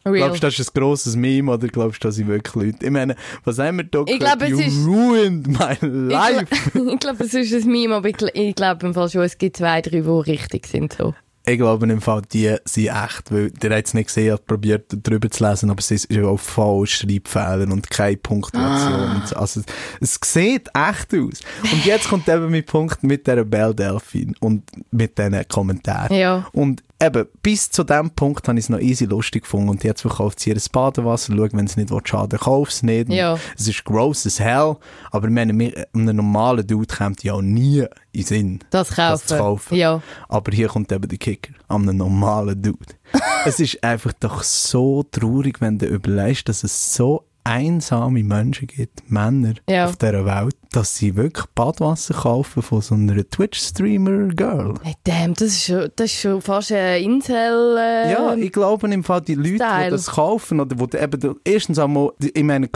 Real. 0.05 0.19
Glaubst 0.29 0.43
du, 0.43 0.47
das 0.47 0.59
ist 0.59 0.69
ein 0.75 0.79
grosses 0.79 1.15
Meme 1.17 1.51
oder 1.51 1.67
glaubst 1.67 2.01
du, 2.03 2.07
das 2.07 2.15
sind 2.15 2.27
wirklich 2.27 2.55
Leute? 2.55 2.85
Ich 2.85 2.91
meine, 2.91 3.15
was 3.43 3.59
haben 3.59 3.77
wir 3.77 3.83
da 3.83 4.03
Ich 4.07 4.19
es 4.45 4.49
You 4.51 4.59
ist- 4.59 4.87
ruined 4.87 5.47
my 5.47 5.73
Ich, 5.73 5.81
life. 5.81 6.45
ich 6.93 6.99
glaube, 6.99 7.23
es 7.25 7.33
ist 7.33 7.53
ein 7.53 7.69
Meme, 7.71 7.95
aber 7.95 8.07
ich, 8.09 8.15
ich 8.33 8.55
glaube 8.55 8.85
im 8.87 8.93
Fall 8.93 9.09
schon, 9.09 9.21
es 9.23 9.37
gibt 9.37 9.57
zwei, 9.57 9.81
drei, 9.81 9.99
die 10.01 10.07
richtig 10.31 10.67
sind. 10.67 10.93
So. 10.93 11.13
Ich 11.49 11.57
glaube 11.57 11.89
im 11.89 12.01
Fall, 12.01 12.23
die 12.33 12.53
sind 12.65 12.87
echt, 12.87 13.31
weil 13.31 13.51
der 13.51 13.77
hat 13.77 13.85
es 13.85 13.93
nicht 13.93 14.07
gesehen, 14.07 14.33
hat 14.33 14.45
probiert 14.45 14.85
drüber 15.01 15.29
zu 15.29 15.47
lesen, 15.47 15.69
aber 15.69 15.79
es 15.79 15.91
ist 15.91 16.11
ja 16.11 16.25
auch 16.25 16.39
falsch, 16.39 16.97
Schreibfehler 16.97 17.71
und 17.71 17.89
keine 17.89 18.17
Punktuation. 18.17 19.15
Und 19.15 19.27
so. 19.29 19.35
Also, 19.37 19.61
es 20.01 20.19
sieht 20.25 20.67
echt 20.73 21.13
aus. 21.13 21.39
Und 21.71 21.85
jetzt 21.85 22.09
kommt 22.09 22.27
eben 22.27 22.51
mein 22.51 22.65
Punkt 22.65 23.01
mit 23.01 23.25
dieser 23.25 23.45
Belle 23.45 23.73
Delphine 23.73 24.33
und 24.41 24.63
mit 24.91 25.17
diesen 25.17 25.47
Kommentaren. 25.47 26.13
Ja. 26.13 26.45
Und 26.51 26.83
eben, 27.01 27.25
bis 27.43 27.69
zu 27.69 27.83
dem 27.83 28.09
Punkt 28.11 28.47
habe 28.47 28.57
ich 28.57 28.65
es 28.65 28.69
noch 28.69 28.79
easy 28.79 29.05
lustig 29.05 29.43
gefunden 29.43 29.69
und 29.69 29.83
jetzt 29.83 30.01
verkauft 30.01 30.39
sie 30.39 30.49
ihr 30.51 30.61
Badewasser, 30.71 31.33
schau, 31.35 31.47
wenn 31.51 31.65
es 31.65 31.77
nicht 31.77 31.91
schaden 32.07 32.31
will, 32.31 32.39
kauf 32.39 32.69
es 32.69 32.83
nicht. 32.83 33.09
Ja. 33.09 33.37
Es 33.57 33.67
ist 33.67 33.83
gross 33.85 34.25
as 34.25 34.39
hell, 34.39 34.77
aber 35.11 35.27
ich 35.27 35.33
meine, 35.33 35.53
mir- 35.53 35.87
einem 35.93 36.15
normalen 36.17 36.65
Dude 36.65 36.93
kommt 36.95 37.23
ja 37.23 37.39
nie 37.41 37.79
in 37.81 37.87
den 38.13 38.23
Sinn, 38.23 38.59
Das 38.71 38.89
kaufen. 38.95 39.27
zu 39.27 39.37
kaufen. 39.37 39.75
Ja. 39.75 40.01
Aber 40.27 40.51
hier 40.51 40.67
kommt 40.67 40.91
eben 40.91 41.07
der 41.07 41.17
Kicker, 41.17 41.53
an 41.67 41.83
einem 41.83 41.97
normalen 41.97 42.61
Dude. 42.61 42.77
es 43.45 43.59
ist 43.59 43.83
einfach 43.83 44.13
doch 44.19 44.43
so 44.43 45.03
traurig, 45.03 45.61
wenn 45.61 45.77
du 45.77 45.85
überlegst, 45.85 46.49
dass 46.49 46.63
es 46.63 46.93
so 46.93 47.23
einsame 47.47 48.23
Menschen 48.23 48.67
gibt, 48.67 49.09
Männer 49.09 49.53
Ja. 49.69 49.85
auf 49.85 49.95
dieser 49.97 50.25
Welt, 50.25 50.55
dass 50.71 50.97
sie 50.97 51.15
wirklich 51.15 51.45
Badwasser 51.55 52.13
kaufen 52.13 52.61
von 52.61 52.81
so 52.81 52.95
einer 52.95 53.27
Twitch-Streamer-Girl. 53.29 54.73
Hey, 54.83 54.95
damn, 55.03 55.33
das 55.33 55.47
ist 55.49 55.63
schon, 55.65 55.89
das 55.95 56.07
ist 56.11 56.19
schon 56.21 56.41
fast 56.41 56.71
ein 56.71 57.01
Insel. 57.03 57.77
Äh, 57.77 58.11
Ja, 58.11 58.35
ich 58.35 58.51
glaube 58.51 58.87
im 58.87 59.03
Fall, 59.03 59.21
die 59.21 59.35
Leute, 59.35 59.49
die 59.51 59.55
Style. 59.57 59.89
das 59.91 60.07
kaufen, 60.07 60.59
oder 60.59 60.75
die 60.75 60.97
eben, 60.97 61.35
erstens 61.43 61.79
einmal, 61.79 62.11
die- 62.19 62.29
ich 62.37 62.43
meine, 62.43 62.67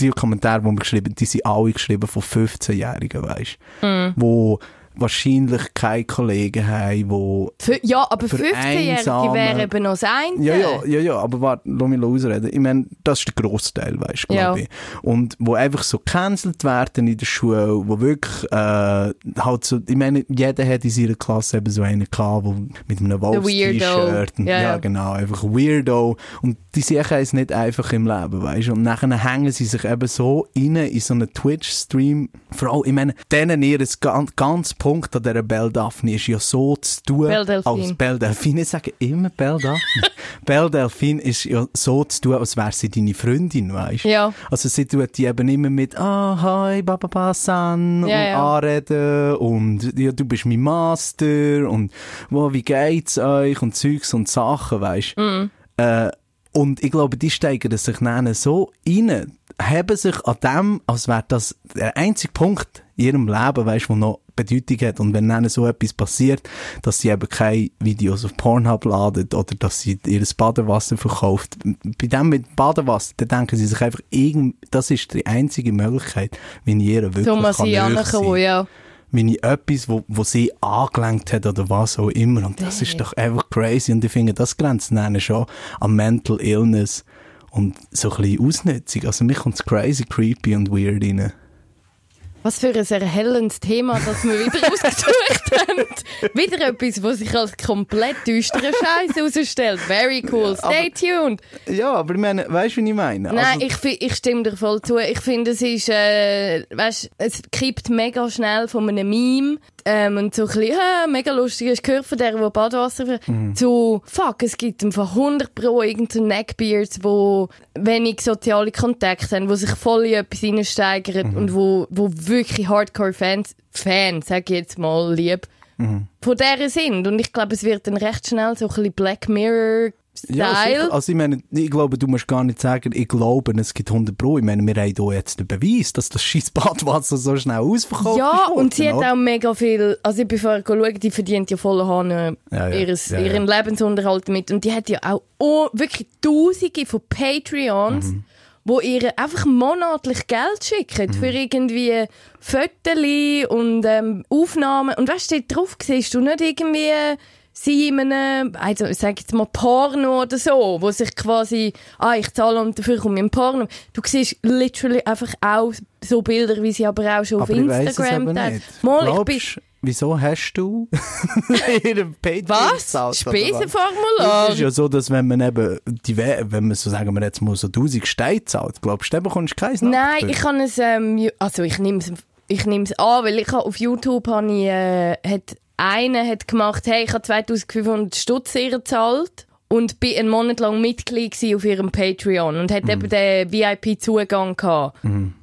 die 0.00 0.08
Kommentare, 0.10 0.60
die 0.60 0.66
wir 0.66 0.74
geschrieben 0.76 1.14
die 1.18 1.24
sind 1.24 1.44
alle 1.46 1.72
geschrieben 1.72 2.06
von 2.06 2.22
15-Jährigen, 2.22 3.22
weißt 3.22 3.58
Mhm. 3.82 4.12
wo 4.16 4.58
wahrscheinlich 4.94 5.74
keine 5.74 6.04
Kollegen 6.04 6.66
haben, 6.66 7.10
wo 7.10 7.52
Für, 7.60 7.78
ja, 7.84 8.06
aber 8.10 8.28
Für 8.28 8.36
15-Jährige 8.36 8.98
einsame- 8.98 9.34
wären 9.34 9.60
eben 9.60 9.82
noch 9.82 9.90
das 9.92 10.04
eine. 10.04 10.42
Ja, 10.44 10.54
ja, 10.56 10.84
ja, 10.86 11.00
ja, 11.00 11.16
aber 11.16 11.40
warte, 11.40 11.62
lass 11.66 11.88
mich 11.88 12.02
ausreden. 12.02 12.50
Ich 12.52 12.58
meine, 12.60 12.86
das 13.04 13.20
ist 13.20 13.28
der 13.28 13.34
Großteil, 13.42 13.98
weißt 14.00 14.24
du, 14.28 14.34
glaube 14.34 14.58
Ja. 14.60 14.64
ich. 14.64 14.68
Und 15.02 15.36
wo 15.38 15.54
einfach 15.54 15.82
so 15.82 15.98
gecancelt 15.98 16.64
werden 16.64 17.06
in 17.08 17.16
der 17.16 17.26
Schule, 17.26 17.68
wo 17.88 18.00
wirklich, 18.00 18.44
äh, 18.52 18.56
halt 18.56 19.64
so, 19.64 19.80
ich 19.86 19.96
meine, 19.96 20.24
jeder 20.28 20.66
hat 20.66 20.84
in 20.84 20.90
seiner 20.90 21.14
Klasse 21.14 21.58
eben 21.58 21.70
so 21.70 21.82
einen 21.82 22.06
gehabt, 22.10 22.44
wo 22.44 22.52
mit 22.88 23.00
einem 23.00 23.20
Wolfs-T-Shirt. 23.20 24.32
Ja, 24.38 24.62
Ja, 24.62 24.76
genau, 24.78 25.12
einfach 25.12 25.42
Weirdo. 25.44 26.16
Und 26.42 26.56
die 26.74 26.80
sehen 26.80 27.04
es 27.10 27.32
nicht 27.32 27.52
einfach 27.52 27.92
im 27.92 28.06
Leben, 28.06 28.42
weißt 28.42 28.68
du. 28.68 28.72
Und 28.72 28.82
nachher 28.82 29.10
hängen 29.24 29.52
sie 29.52 29.64
sich 29.64 29.84
eben 29.84 30.08
so 30.08 30.46
rein 30.56 30.76
in 30.76 31.00
so 31.00 31.14
einen 31.14 31.32
Twitch-Stream. 31.32 32.28
Vor 32.50 32.72
allem, 32.72 32.82
ich 32.86 32.92
meine, 32.92 33.14
denen 33.30 33.62
ihr 33.62 33.78
ganz, 34.00 34.34
ganz 34.36 34.74
Punkt 34.82 35.14
an 35.14 35.22
dieser 35.22 35.44
Belle 35.44 35.70
Daphne 35.70 36.14
ist 36.14 36.26
ja 36.26 36.40
so 36.40 36.74
zu 36.74 37.00
tun, 37.04 37.28
Belle 37.28 37.44
Delphine. 37.44 37.82
als 37.84 37.94
Belle 37.94 38.18
Delphine. 38.18 38.62
Ich 38.62 38.68
sage 38.68 38.92
immer 38.98 39.30
Belle 39.30 39.58
Daphne. 39.58 40.02
Belle 40.44 40.70
Delphine 40.70 41.22
ist 41.22 41.44
ja 41.44 41.68
so 41.72 42.02
zu 42.02 42.20
tun, 42.20 42.34
als 42.34 42.56
wäre 42.56 42.72
sie 42.72 42.88
deine 42.88 43.14
Freundin, 43.14 43.72
weißt 43.72 44.04
du? 44.04 44.08
Ja. 44.08 44.34
Also 44.50 44.68
sie 44.68 44.84
tut 44.84 45.16
die 45.16 45.26
eben 45.26 45.48
immer 45.48 45.70
mit 45.70 45.96
«Ah, 45.96 46.36
hi, 46.42 46.82
Baba 46.82 47.32
San» 47.32 48.04
Ja, 48.08 48.16
und 48.16 48.26
ja. 48.26 48.56
anreden 48.56 49.36
und 49.36 49.96
«Ja, 49.96 50.10
du 50.10 50.24
bist 50.24 50.46
mein 50.46 50.60
Master» 50.60 51.70
und 51.70 51.92
«Wow, 52.30 52.52
wie 52.52 52.62
geht's 52.62 53.18
euch?» 53.18 53.62
und 53.62 53.76
Zeugs 53.76 54.12
und 54.12 54.26
Sachen, 54.26 54.80
weißt 54.80 55.14
du? 55.16 55.22
Mhm. 55.22 55.50
Äh, 55.76 56.10
und 56.52 56.82
ich 56.82 56.90
glaube, 56.90 57.16
die 57.16 57.30
steigern 57.30 57.76
sich 57.76 57.98
dann 57.98 58.32
so 58.34 58.72
rein, 58.86 59.32
haben 59.60 59.96
sich 59.96 60.24
an 60.24 60.36
dem, 60.42 60.80
als 60.86 61.08
wäre 61.08 61.24
das 61.26 61.56
der 61.74 61.96
einzige 61.96 62.32
Punkt 62.32 62.82
in 62.96 63.06
ihrem 63.06 63.26
Leben, 63.26 63.66
weißt, 63.66 63.88
wo 63.88 63.96
noch 63.96 64.20
Bedeutung 64.36 64.88
hat. 64.88 65.00
Und 65.00 65.14
wenn 65.14 65.28
dann 65.28 65.48
so 65.48 65.66
etwas 65.66 65.92
passiert, 65.92 66.48
dass 66.82 67.00
sie 67.00 67.08
eben 67.08 67.28
keine 67.28 67.70
Videos 67.80 68.24
auf 68.24 68.36
Pornhub 68.36 68.84
laden 68.84 69.28
oder 69.32 69.54
dass 69.58 69.80
sie 69.80 69.98
ihr 70.06 70.22
Badewasser 70.36 70.96
verkauft, 70.96 71.56
bei 71.98 72.06
dem 72.06 72.28
mit 72.28 72.54
Badewasser, 72.54 73.14
dann 73.16 73.28
denken 73.28 73.56
sie 73.56 73.66
sich 73.66 73.80
einfach, 73.80 74.00
irgend, 74.10 74.56
das 74.70 74.90
ist 74.90 75.12
die 75.14 75.26
einzige 75.26 75.72
Möglichkeit, 75.72 76.38
ich 76.64 76.74
ihr 76.74 77.02
wirklich 77.02 77.26
Thomas 77.26 77.58
kann 77.58 77.66
sein. 77.66 78.24
wo 78.24 78.36
ja. 78.36 78.66
Ich 79.12 79.44
etwas, 79.44 79.88
wo, 79.88 80.04
wo 80.08 80.24
sie 80.24 80.52
angelenkt 80.60 81.32
hat 81.32 81.46
oder 81.46 81.68
was 81.68 81.98
auch 81.98 82.08
immer. 82.10 82.46
Und 82.46 82.60
das 82.60 82.82
ist 82.82 82.98
doch 83.00 83.12
einfach 83.14 83.48
crazy. 83.50 83.92
Und 83.92 84.04
ich 84.04 84.12
finde, 84.12 84.34
das 84.34 84.56
grenzt 84.56 84.92
dann 84.92 85.20
schon 85.20 85.46
an 85.80 85.94
Mental 85.94 86.40
Illness 86.40 87.04
und 87.50 87.76
so 87.90 88.10
ein 88.10 88.22
bisschen 88.22 88.46
Ausnutzung. 88.46 89.04
Also 89.04 89.24
mich 89.24 89.38
kommt 89.38 89.64
crazy, 89.66 90.04
creepy 90.04 90.56
und 90.56 90.70
weird 90.70 91.02
rein. 91.02 91.32
Was 92.42 92.58
für 92.58 92.68
ein 92.68 92.74
erhellendes 93.02 93.60
Thema, 93.60 94.00
das 94.04 94.24
wir 94.24 94.38
wieder 94.38 94.68
ausgesucht 94.72 95.68
haben. 95.68 95.84
Wieder 96.34 96.66
etwas, 96.68 97.02
was 97.02 97.18
sich 97.18 97.34
als 97.36 97.56
komplett 97.56 98.16
düsterer 98.26 98.72
Scheiß 98.72 99.14
herausstellt. 99.16 99.80
Very 99.80 100.24
cool. 100.32 100.56
Stay 100.56 100.90
tuned. 100.90 101.40
Ja, 101.68 101.92
aber 101.92 102.14
ich 102.14 102.20
meine, 102.20 102.44
weißt 102.48 102.76
du, 102.76 102.84
wie 102.84 102.88
ich 102.90 102.94
meine? 102.94 103.32
Nein, 103.32 103.62
Also, 103.62 103.86
ich, 103.88 104.02
ich 104.02 104.14
stimme 104.14 104.42
dir 104.42 104.56
voll 104.56 104.80
zu. 104.82 104.98
Ich 104.98 105.20
finde, 105.20 105.52
es 105.52 105.62
ist, 105.62 105.88
äh, 105.88 106.64
weißt, 106.70 107.10
es 107.18 107.42
kippt 107.52 107.88
mega 107.90 108.28
schnell 108.30 108.66
von 108.68 108.88
einem 108.88 109.08
Meme 109.08 109.58
ähm, 109.84 110.16
und 110.16 110.34
so 110.34 110.42
ein 110.42 110.48
bisschen, 110.48 110.76
ah, 110.78 111.06
mega 111.06 111.32
lustig, 111.32 111.68
hast 111.70 111.82
gehört 111.82 112.06
von 112.06 112.18
der, 112.18 112.32
die 112.32 112.50
Badwasser 112.50 113.18
Mhm. 113.26 113.54
zu, 113.54 114.02
fuck, 114.04 114.42
es 114.42 114.56
gibt 114.56 114.82
von 114.94 115.14
100 115.14 115.54
pro 115.54 115.82
irgendeinen 115.82 116.28
Neckbeards, 116.28 116.98
wo 117.02 117.48
wenig 117.74 118.20
soziale 118.20 118.72
Kontakte 118.72 119.34
haben, 119.36 119.48
wo 119.48 119.54
sich 119.54 119.70
voll 119.70 120.06
in 120.06 120.14
etwas 120.14 120.42
reinsteigern 120.42 121.30
Mhm. 121.32 121.36
und 121.36 121.54
wo, 121.54 121.86
wo 121.90 122.10
wirklich 122.12 122.68
Hardcore-Fans, 122.68 123.54
Fans, 123.70 124.26
sag 124.26 124.50
ich 124.50 124.56
jetzt 124.56 124.78
mal 124.78 125.12
lieb, 125.14 125.46
Mhm. 125.78 126.06
von 126.20 126.36
der 126.36 126.68
sind. 126.68 127.06
Und 127.06 127.18
ich 127.18 127.32
glaube, 127.32 127.54
es 127.54 127.64
wird 127.64 127.86
dann 127.86 127.96
recht 127.96 128.26
schnell 128.28 128.56
so 128.56 128.66
ein 128.66 128.68
bisschen 128.74 128.92
Black 128.92 129.28
Mirror 129.28 129.90
Ja, 130.28 130.54
Style. 130.54 130.76
sicher. 130.82 130.92
Also 130.92 131.12
ich 131.12 131.16
meine, 131.16 131.38
ich 131.50 131.70
glaube, 131.70 131.96
du 131.96 132.06
musst 132.06 132.28
gar 132.28 132.44
nicht 132.44 132.60
sagen, 132.60 132.90
ich 132.94 133.08
glaube, 133.08 133.52
es 133.58 133.72
gibt 133.72 133.90
100 133.90 134.16
Pro. 134.16 134.36
Ich 134.38 134.44
meine, 134.44 134.62
wir 134.62 134.74
haben 134.80 134.92
hier 134.94 135.14
jetzt 135.14 135.40
den 135.40 135.46
Beweis, 135.46 135.92
dass 135.94 136.10
das 136.10 136.22
scheiß 136.22 136.50
Badwasser 136.50 137.16
so 137.18 137.34
schnell 137.36 137.56
ausverkauft 137.58 138.18
Ja, 138.18 138.46
ist. 138.48 138.52
und 138.56 138.74
sie 138.74 138.92
hat 138.92 139.02
auch 139.02 139.16
mega 139.16 139.54
viel, 139.54 139.96
also 140.02 140.22
ich 140.22 140.28
bin 140.28 140.38
vorher 140.38 140.62
schauen, 140.66 140.94
die 141.00 141.10
verdient 141.10 141.50
ja 141.50 141.56
voll 141.56 141.82
Hahn 141.86 142.10
Ja, 142.10 142.32
ja. 142.50 142.68
ihres, 142.68 143.08
Ja, 143.08 143.20
ja. 143.20 143.26
ihren 143.26 143.46
Lebensunterhalt 143.46 144.28
damit. 144.28 144.50
Und 144.50 144.64
die 144.64 144.72
hat 144.72 144.90
ja 144.90 144.98
auch 145.02 145.22
oh, 145.38 145.68
wirklich 145.72 146.06
Tausende 146.20 146.84
von 146.86 147.00
Patreons, 147.08 148.06
Mhm. 148.12 148.24
wo 148.64 148.80
ihr 148.80 149.18
einfach 149.18 149.46
monatlich 149.46 150.26
Geld 150.26 150.62
schicken 150.62 151.08
Mhm. 151.08 151.14
für 151.14 151.26
irgendwie 151.30 152.04
Fotos 152.38 153.48
und 153.48 153.84
ähm, 153.86 154.24
Aufnahmen. 154.28 154.94
Und 154.96 155.08
weißt 155.08 155.30
du, 155.30 155.40
drauf 155.42 155.76
siehst 155.82 156.12
du 156.14 156.20
nicht 156.20 156.40
irgendwie 156.42 156.90
sie 157.52 157.88
in 157.88 158.00
einem, 158.00 158.54
also 158.58 158.86
ich 158.86 158.98
sag 158.98 159.18
jetzt 159.20 159.32
mal 159.34 159.46
Porno 159.52 160.22
oder 160.22 160.38
so, 160.38 160.78
wo 160.80 160.90
sich 160.90 161.14
quasi, 161.14 161.72
ah, 161.98 162.14
ich 162.16 162.32
zahle 162.32 162.60
und 162.60 162.78
dafür 162.78 162.98
komme 162.98 163.16
ich 163.16 163.20
in 163.22 163.30
Porno. 163.30 163.66
Du 163.92 164.00
siehst 164.04 164.36
literally 164.42 165.02
einfach 165.04 165.32
auch 165.40 165.72
so 166.04 166.22
Bilder, 166.22 166.62
wie 166.62 166.72
sie 166.72 166.86
aber 166.86 167.20
auch 167.20 167.24
schon 167.24 167.42
Aber 167.42 167.52
auf 167.52 167.58
Instagram 167.58 168.24
nicht. 168.24 168.82
Mal, 168.82 169.08
ich 169.08 169.24
bin, 169.24 169.38
Glaubst, 169.38 169.60
wieso 169.82 170.20
hast 170.20 170.52
du 170.54 170.88
ihren 171.84 172.14
Patreon 172.22 172.48
was? 172.48 173.18
Spesenformular? 173.18 174.48
Es 174.48 174.54
ist 174.54 174.60
ja 174.60 174.70
so, 174.70 174.88
dass 174.88 175.10
wenn 175.10 175.26
man 175.28 175.40
eben, 175.40 175.78
die, 175.86 176.16
We- 176.16 176.44
wenn 176.48 176.68
man 176.68 176.74
so 176.76 176.90
sagen 176.90 177.14
wir 177.14 177.22
jetzt 177.22 177.42
mal 177.42 177.56
so 177.56 177.66
1000 177.68 178.06
Steine 178.06 178.44
zahlt, 178.44 178.80
glaubst 178.82 179.12
du, 179.12 179.16
dann 179.16 179.22
bekommst 179.24 179.54
du 179.60 179.64
keins 179.66 179.82
Nein, 179.82 180.28
ich 180.28 180.36
kann 180.38 180.60
es, 180.60 180.78
ähm, 180.78 181.28
also 181.38 181.62
ich 181.62 181.78
nehme 181.78 181.98
es, 181.98 182.12
ich 182.48 182.66
nehme 182.66 182.84
es 182.84 182.92
an, 182.98 183.24
weil 183.24 183.38
ich 183.38 183.48
habe 183.48 183.64
auf 183.64 183.76
YouTube 183.76 184.26
habe 184.28 184.46
ich, 184.52 184.64
äh, 184.66 185.12
hat 185.26 185.56
einer 185.82 186.26
hat 186.26 186.46
gemacht, 186.48 186.86
hey, 186.86 187.04
ich 187.04 187.12
habe 187.12 187.22
2500 187.22 188.14
Stutz 188.14 188.54
ihr 188.54 188.70
gezahlt 188.70 189.46
und 189.68 190.00
bin 190.00 190.16
einen 190.16 190.28
Monat 190.28 190.60
lang 190.60 190.80
Mitglied 190.80 191.34
auf 191.54 191.64
ihrem 191.64 191.90
Patreon 191.90 192.56
und 192.56 192.70
hat 192.70 192.88
eben 192.88 193.08
den 193.08 193.50
VIP-Zugang 193.50 194.54
gehabt. 194.56 194.98